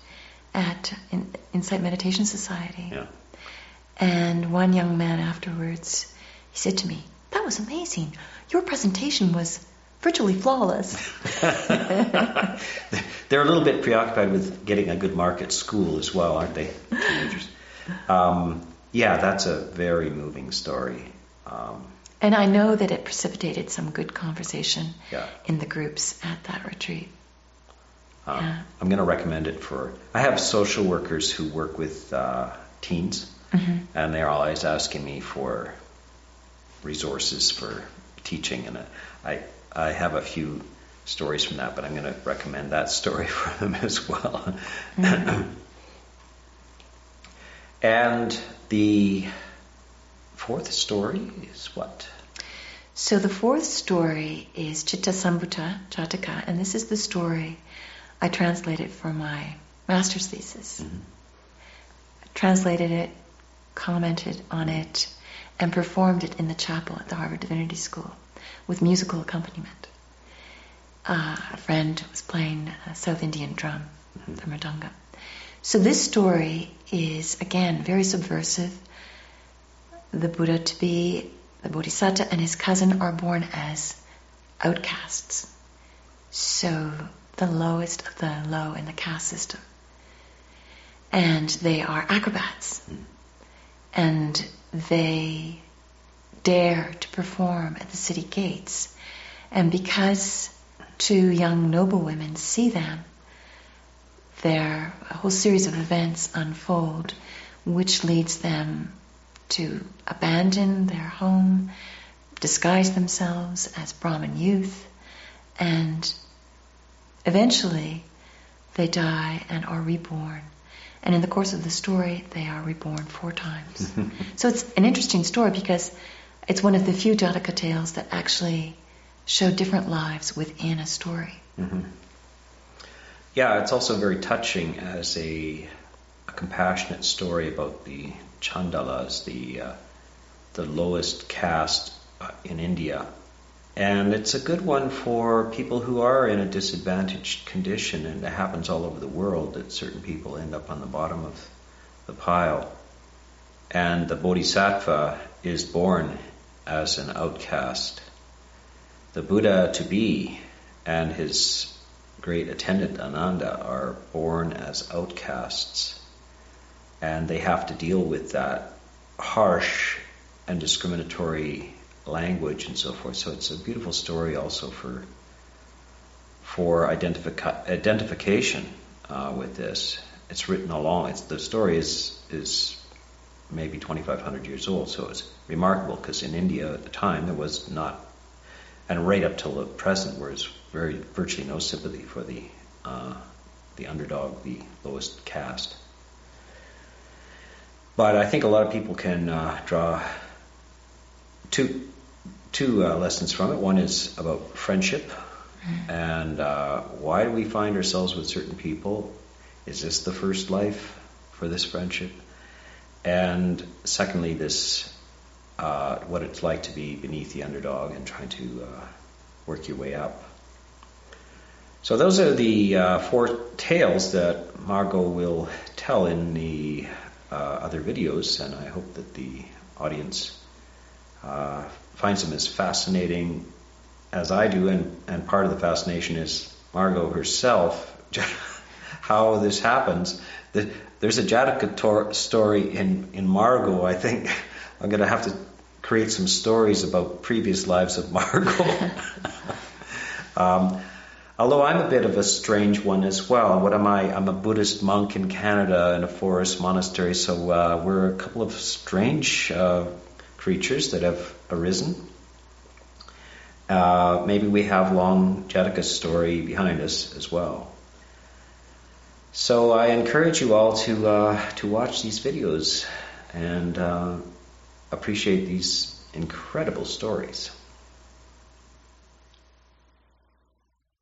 at 0.58 0.94
in, 1.12 1.32
Insight 1.54 1.82
Meditation 1.82 2.26
Society. 2.26 2.90
Yeah. 2.92 3.06
And 3.98 4.52
one 4.52 4.74
young 4.74 4.98
man 4.98 5.20
afterwards, 5.20 6.14
he 6.52 6.58
said 6.58 6.80
to 6.80 6.88
me, 6.88 7.04
"That 7.32 7.46
was 7.46 7.60
amazing. 7.60 8.18
Your 8.50 8.64
presentation 8.64 9.34
was 9.34 9.66
virtually 10.02 10.34
flawless." 10.34 10.94
They're 13.30 13.42
a 13.42 13.46
little 13.46 13.64
bit 13.64 13.84
preoccupied 13.84 14.32
with 14.32 14.66
getting 14.66 14.90
a 14.90 14.96
good 14.96 15.16
mark 15.16 15.42
at 15.42 15.52
school 15.52 16.00
as 16.00 16.14
well, 16.14 16.38
aren't 16.38 16.56
they, 16.56 16.72
teenagers? 16.90 17.48
Um, 18.10 18.66
yeah, 18.92 19.18
that's 19.18 19.46
a 19.46 19.62
very 19.62 20.10
moving 20.10 20.52
story. 20.52 21.04
Um, 21.46 21.84
and 22.20 22.34
I 22.34 22.46
know 22.46 22.76
that 22.76 22.92
it 22.92 23.06
precipitated 23.06 23.70
some 23.70 23.92
good 23.92 24.14
conversation 24.14 24.88
yeah. 25.12 25.28
in 25.46 25.60
the 25.60 25.66
groups 25.66 26.20
at 26.26 26.44
that 26.46 26.66
retreat. 26.66 27.10
Uh, 28.28 28.40
yeah. 28.42 28.62
I'm 28.82 28.90
going 28.90 28.98
to 28.98 29.06
recommend 29.06 29.48
it 29.48 29.62
for. 29.62 29.94
I 30.14 30.20
have 30.20 30.40
social 30.40 30.84
workers 30.84 31.32
who 31.32 31.48
work 31.48 31.78
with 31.78 32.12
uh, 32.12 32.52
teens, 32.82 33.32
mm-hmm. 33.54 33.78
and 33.96 34.14
they're 34.14 34.30
always 34.30 34.66
asking 34.66 35.06
me 35.06 35.22
for 35.22 35.74
resources 36.84 37.50
for 37.52 37.84
teaching, 38.26 38.68
and 38.68 38.80
I 39.24 39.40
I 39.72 39.94
have 39.94 40.16
a 40.16 40.22
few 40.22 40.62
stories 41.06 41.46
from 41.46 41.58
that, 41.58 41.76
but 41.76 41.86
I'm 41.86 41.96
going 41.96 42.14
to 42.14 42.20
recommend 42.26 42.72
that 42.72 42.90
story 42.90 43.28
for 43.40 43.58
them 43.60 43.76
as 43.76 44.10
well. 44.10 44.54
Mm-hmm. 44.98 45.50
and 47.82 48.40
the 48.68 49.26
fourth 50.36 50.72
story 50.72 51.32
is 51.54 51.76
what? 51.76 52.08
So 52.94 53.20
the 53.20 53.30
fourth 53.30 53.64
story 53.64 54.50
is 54.56 54.84
Chitta 54.84 55.12
Sambhuta 55.12 55.78
Jataka, 55.92 56.44
and 56.48 56.60
this 56.60 56.76
is 56.76 56.88
the 56.88 56.98
story 56.98 57.58
I 58.22 58.30
translated 58.30 58.88
it 58.88 58.92
for 58.92 59.14
my 59.14 59.56
master's 59.88 60.28
thesis. 60.28 60.82
Mm-hmm. 60.82 60.98
Translated 62.34 62.92
it, 62.92 63.10
commented 63.76 64.42
on 64.52 64.70
it, 64.70 65.08
and 65.60 65.74
performed 65.74 66.24
it 66.24 66.40
in 66.40 66.48
the 66.48 66.54
chapel 66.54 66.96
at 66.98 67.10
the 67.10 67.16
Harvard 67.16 67.40
Divinity 67.40 67.76
School 67.76 68.12
with 68.68 68.82
musical 68.82 69.22
accompaniment. 69.22 69.88
Uh, 71.06 71.38
a 71.54 71.58
friend 71.58 72.04
was 72.12 72.22
playing 72.22 72.72
a 72.86 72.96
South 72.96 73.24
Indian 73.24 73.54
drum, 73.54 73.84
mm-hmm. 74.18 74.36
the 74.36 74.42
mridanga. 74.42 74.90
So 75.62 75.80
this 75.80 76.04
story 76.04 76.72
is 76.92 77.40
again 77.42 77.84
very 77.84 78.04
subversive 78.04 78.78
the 80.12 80.28
Buddha 80.28 80.60
to 80.60 80.80
be, 80.80 81.30
the 81.64 81.70
Bodhisattva 81.70 82.32
and 82.32 82.40
his 82.40 82.56
cousin 82.56 83.02
are 83.02 83.12
born 83.12 83.46
as 83.54 84.00
outcasts. 84.62 85.52
So 86.32 86.92
the 87.38 87.48
lowest 87.48 88.08
of 88.08 88.16
the 88.18 88.44
low 88.48 88.74
in 88.74 88.86
the 88.86 88.94
caste 88.94 89.28
system. 89.28 89.60
And 91.12 91.50
they 91.50 91.82
are 91.82 92.06
acrobats. 92.10 92.88
And 93.94 94.46
they 94.90 95.62
dare 96.44 96.92
to 97.00 97.08
perform 97.10 97.78
at 97.80 97.90
the 97.90 97.98
city 97.98 98.24
gates. 98.24 98.94
And 99.52 99.72
because 99.72 100.50
two 100.98 101.30
young 101.32 101.70
noblewomen 101.70 102.36
see 102.36 102.70
them, 102.70 103.04
there 104.42 104.94
a 105.10 105.14
whole 105.16 105.32
series 105.32 105.68
of 105.68 105.74
events 105.74 106.32
unfold, 106.36 107.14
which 107.66 108.04
leads 108.04 108.40
them 108.40 108.92
to 109.50 109.84
abandon 110.06 110.88
their 110.88 111.00
home, 111.00 111.72
disguise 112.40 112.94
themselves 112.94 113.72
as 113.78 113.94
Brahmin 113.94 114.38
youth, 114.38 114.88
and 115.60 116.14
eventually 117.28 118.04
they 118.74 118.88
die 118.88 119.46
and 119.50 119.66
are 119.66 119.82
reborn. 119.82 120.42
And 121.04 121.14
in 121.14 121.22
the 121.22 121.28
course 121.28 121.54
of 121.54 121.64
the 121.64 121.70
story, 121.70 122.24
they 122.32 122.48
are 122.48 122.62
reborn 122.62 123.06
four 123.06 123.32
times. 123.32 123.92
so 124.36 124.48
it's 124.48 124.74
an 124.74 124.86
interesting 124.86 125.24
story 125.24 125.52
because 125.52 125.96
it's 126.48 126.64
one 126.64 126.76
of 126.76 126.86
the 126.86 126.94
few 126.94 127.14
Jataka 127.14 127.54
tales 127.54 127.94
that 127.94 128.08
actually 128.12 128.76
show 129.26 129.52
different 129.52 129.90
lives 129.90 130.36
within 130.36 130.80
a 130.80 130.86
story. 130.86 131.34
Mm-hmm. 131.60 131.82
Yeah, 133.36 133.62
it's 133.62 133.72
also 133.72 133.98
very 133.98 134.18
touching 134.18 134.80
as 134.80 135.16
a, 135.18 135.68
a 136.28 136.32
compassionate 136.32 137.04
story 137.04 137.50
about 137.50 137.86
the 137.86 138.12
Chandalas, 138.42 139.26
the 139.26 139.62
uh, 139.62 139.74
the 140.54 140.66
lowest 140.66 141.30
caste 141.30 141.94
uh, 142.20 142.32
in 142.44 142.60
India, 142.60 143.06
and 143.78 144.12
it's 144.12 144.34
a 144.34 144.40
good 144.40 144.66
one 144.66 144.90
for 144.90 145.52
people 145.52 145.80
who 145.80 146.02
are 146.02 146.28
in 146.28 146.40
a 146.40 146.48
disadvantaged 146.48 147.46
condition, 147.46 148.08
and 148.08 148.24
it 148.24 148.34
happens 148.34 148.70
all 148.70 148.86
over 148.86 149.00
the 149.00 149.08
world 149.08 149.54
that 149.54 149.72
certain 149.72 150.02
people 150.02 150.36
end 150.36 150.56
up 150.56 150.72
on 150.72 150.82
the 150.82 150.88
bottom 150.88 151.24
of 151.24 151.50
the 152.08 152.14
pile. 152.14 152.72
And 153.70 154.08
the 154.08 154.16
Bodhisattva 154.16 155.20
is 155.44 155.64
born 155.64 156.18
as 156.66 156.98
an 156.98 157.16
outcast. 157.16 158.02
The 159.14 159.22
Buddha 159.22 159.72
to 159.76 159.84
be 159.84 160.40
and 160.84 161.14
his 161.14 161.72
great 162.20 162.48
attendant 162.48 163.00
Ananda 163.00 163.64
are 163.64 163.96
born 164.12 164.54
as 164.54 164.90
outcasts 164.92 166.00
and 167.00 167.28
they 167.28 167.38
have 167.38 167.68
to 167.68 167.76
deal 167.76 168.02
with 168.02 168.32
that 168.32 168.74
harsh 169.20 170.00
and 170.48 170.60
discriminatory 170.60 171.76
language 172.08 172.68
and 172.68 172.78
so 172.78 172.94
forth. 172.94 173.16
So 173.16 173.32
it's 173.32 173.52
a 173.52 173.58
beautiful 173.58 173.94
story 173.94 174.36
also 174.36 174.70
for 174.70 175.04
for 176.44 176.88
identifi- 176.88 177.68
identification 177.68 178.66
uh, 179.10 179.34
with 179.36 179.56
this. 179.58 180.00
It's 180.30 180.50
written 180.50 180.72
along. 180.72 181.10
It's, 181.10 181.22
the 181.22 181.40
story 181.40 181.78
is 181.78 182.20
is 182.30 182.82
maybe 183.52 183.78
2,500 183.78 184.46
years 184.46 184.68
old, 184.68 184.90
so 184.90 185.08
it's 185.10 185.24
remarkable 185.48 185.96
because 185.96 186.24
in 186.24 186.34
India 186.34 186.74
at 186.74 186.84
the 186.84 186.90
time 186.90 187.26
there 187.26 187.36
was 187.36 187.70
not, 187.72 188.06
and 188.90 189.08
right 189.08 189.24
up 189.24 189.38
till 189.38 189.54
the 189.54 189.66
present, 189.66 190.20
there 190.20 190.30
was 190.30 190.50
very 190.72 190.98
virtually 191.14 191.48
no 191.48 191.60
sympathy 191.60 192.02
for 192.02 192.24
the 192.24 192.44
uh, 192.84 193.14
the 193.76 193.88
underdog, 193.88 194.44
the 194.44 194.60
lowest 194.84 195.24
caste. 195.26 195.76
But 197.96 198.16
I 198.16 198.26
think 198.26 198.44
a 198.44 198.48
lot 198.48 198.68
of 198.68 198.74
people 198.74 198.96
can 198.96 199.30
uh, 199.30 199.60
draw 199.66 200.04
two 201.52 201.88
two 202.58 202.84
uh, 202.84 202.96
lessons 202.96 203.32
from 203.32 203.52
it. 203.52 203.58
One 203.58 203.78
is 203.78 204.18
about 204.18 204.58
friendship, 204.58 205.12
and 205.88 206.40
uh, 206.40 206.82
why 206.82 207.24
do 207.24 207.32
we 207.32 207.44
find 207.44 207.76
ourselves 207.76 208.16
with 208.16 208.26
certain 208.26 208.56
people? 208.56 209.14
Is 209.68 209.84
this 209.84 210.04
the 210.04 210.12
first 210.12 210.50
life 210.50 211.00
for 211.34 211.48
this 211.48 211.64
friendship? 211.64 212.12
And 213.06 213.64
secondly, 213.84 214.34
this 214.34 214.92
uh, 215.60 216.00
what 216.08 216.24
it's 216.24 216.42
like 216.42 216.64
to 216.64 216.72
be 216.74 216.96
beneath 216.96 217.32
the 217.32 217.44
underdog 217.44 217.92
and 217.92 218.08
trying 218.08 218.30
to 218.30 218.64
uh, 218.64 218.88
work 219.46 219.68
your 219.68 219.78
way 219.78 219.94
up. 219.94 220.24
So 221.84 221.96
those 221.96 222.20
are 222.20 222.34
the 222.34 222.78
uh, 222.78 223.00
four 223.00 223.28
tales 223.58 224.14
that 224.14 224.60
Margot 224.66 225.08
will 225.08 225.48
tell 225.76 226.08
in 226.08 226.34
the 226.34 226.88
uh, 227.32 227.36
other 227.36 227.82
videos, 227.82 228.44
and 228.44 228.56
I 228.56 228.66
hope 228.66 228.96
that 228.96 229.14
the 229.14 229.46
audience 229.78 230.44
uh, 231.24 231.64
finds 231.96 232.24
them 232.24 232.34
as 232.34 232.48
fascinating 232.48 233.46
as 234.12 234.32
I 234.32 234.48
do. 234.48 234.68
And, 234.68 234.96
and 235.08 235.26
part 235.26 235.46
of 235.46 235.52
the 235.52 235.60
fascination 235.60 236.18
is 236.18 236.54
Margot 236.74 237.10
herself, 237.10 237.94
how 239.02 239.38
this 239.38 239.60
happens. 239.60 240.22
The, 240.54 240.70
there's 241.00 241.18
a 241.18 241.24
Jataka 241.24 242.14
story 242.14 242.76
in, 242.76 243.10
in 243.14 243.28
Margot. 243.28 243.84
I 243.84 243.94
think 243.94 244.30
I'm 244.82 244.90
going 244.90 245.02
to 245.02 245.08
have 245.08 245.26
to 245.26 245.36
create 245.82 246.12
some 246.12 246.28
stories 246.28 246.84
about 246.84 247.22
previous 247.24 247.68
lives 247.68 247.98
of 247.98 248.12
Margot. 248.12 248.92
um, 250.38 250.82
Although 251.40 251.62
I'm 251.62 251.78
a 251.78 251.88
bit 251.88 252.04
of 252.04 252.18
a 252.18 252.24
strange 252.24 252.84
one 252.84 253.04
as 253.04 253.30
well. 253.30 253.60
What 253.60 253.72
am 253.72 253.86
I? 253.86 254.12
I'm 254.12 254.28
a 254.28 254.34
Buddhist 254.34 254.82
monk 254.82 255.16
in 255.16 255.30
Canada 255.30 255.94
in 255.96 256.04
a 256.04 256.08
forest 256.08 256.60
monastery, 256.60 257.14
so 257.14 257.52
uh, 257.52 257.84
we're 257.86 258.10
a 258.10 258.16
couple 258.16 258.42
of 258.42 258.54
strange 258.54 259.52
uh, 259.52 259.86
creatures 260.38 260.92
that 260.92 261.02
have 261.02 261.34
arisen. 261.50 261.96
Uh, 263.70 264.24
maybe 264.26 264.48
we 264.48 264.64
have 264.64 264.94
long 264.94 265.44
Jataka's 265.50 265.94
story 265.94 266.42
behind 266.42 266.80
us 266.80 267.16
as 267.18 267.32
well. 267.32 267.72
So 269.34 269.72
I 269.72 269.88
encourage 269.88 270.42
you 270.42 270.54
all 270.56 270.74
to 270.78 271.08
uh, 271.08 271.50
to 271.58 271.68
watch 271.68 272.02
these 272.02 272.20
videos 272.20 272.88
and 273.34 273.78
uh, 273.78 274.18
appreciate 274.92 275.46
these 275.46 275.94
incredible 276.14 276.86
stories. 276.86 277.52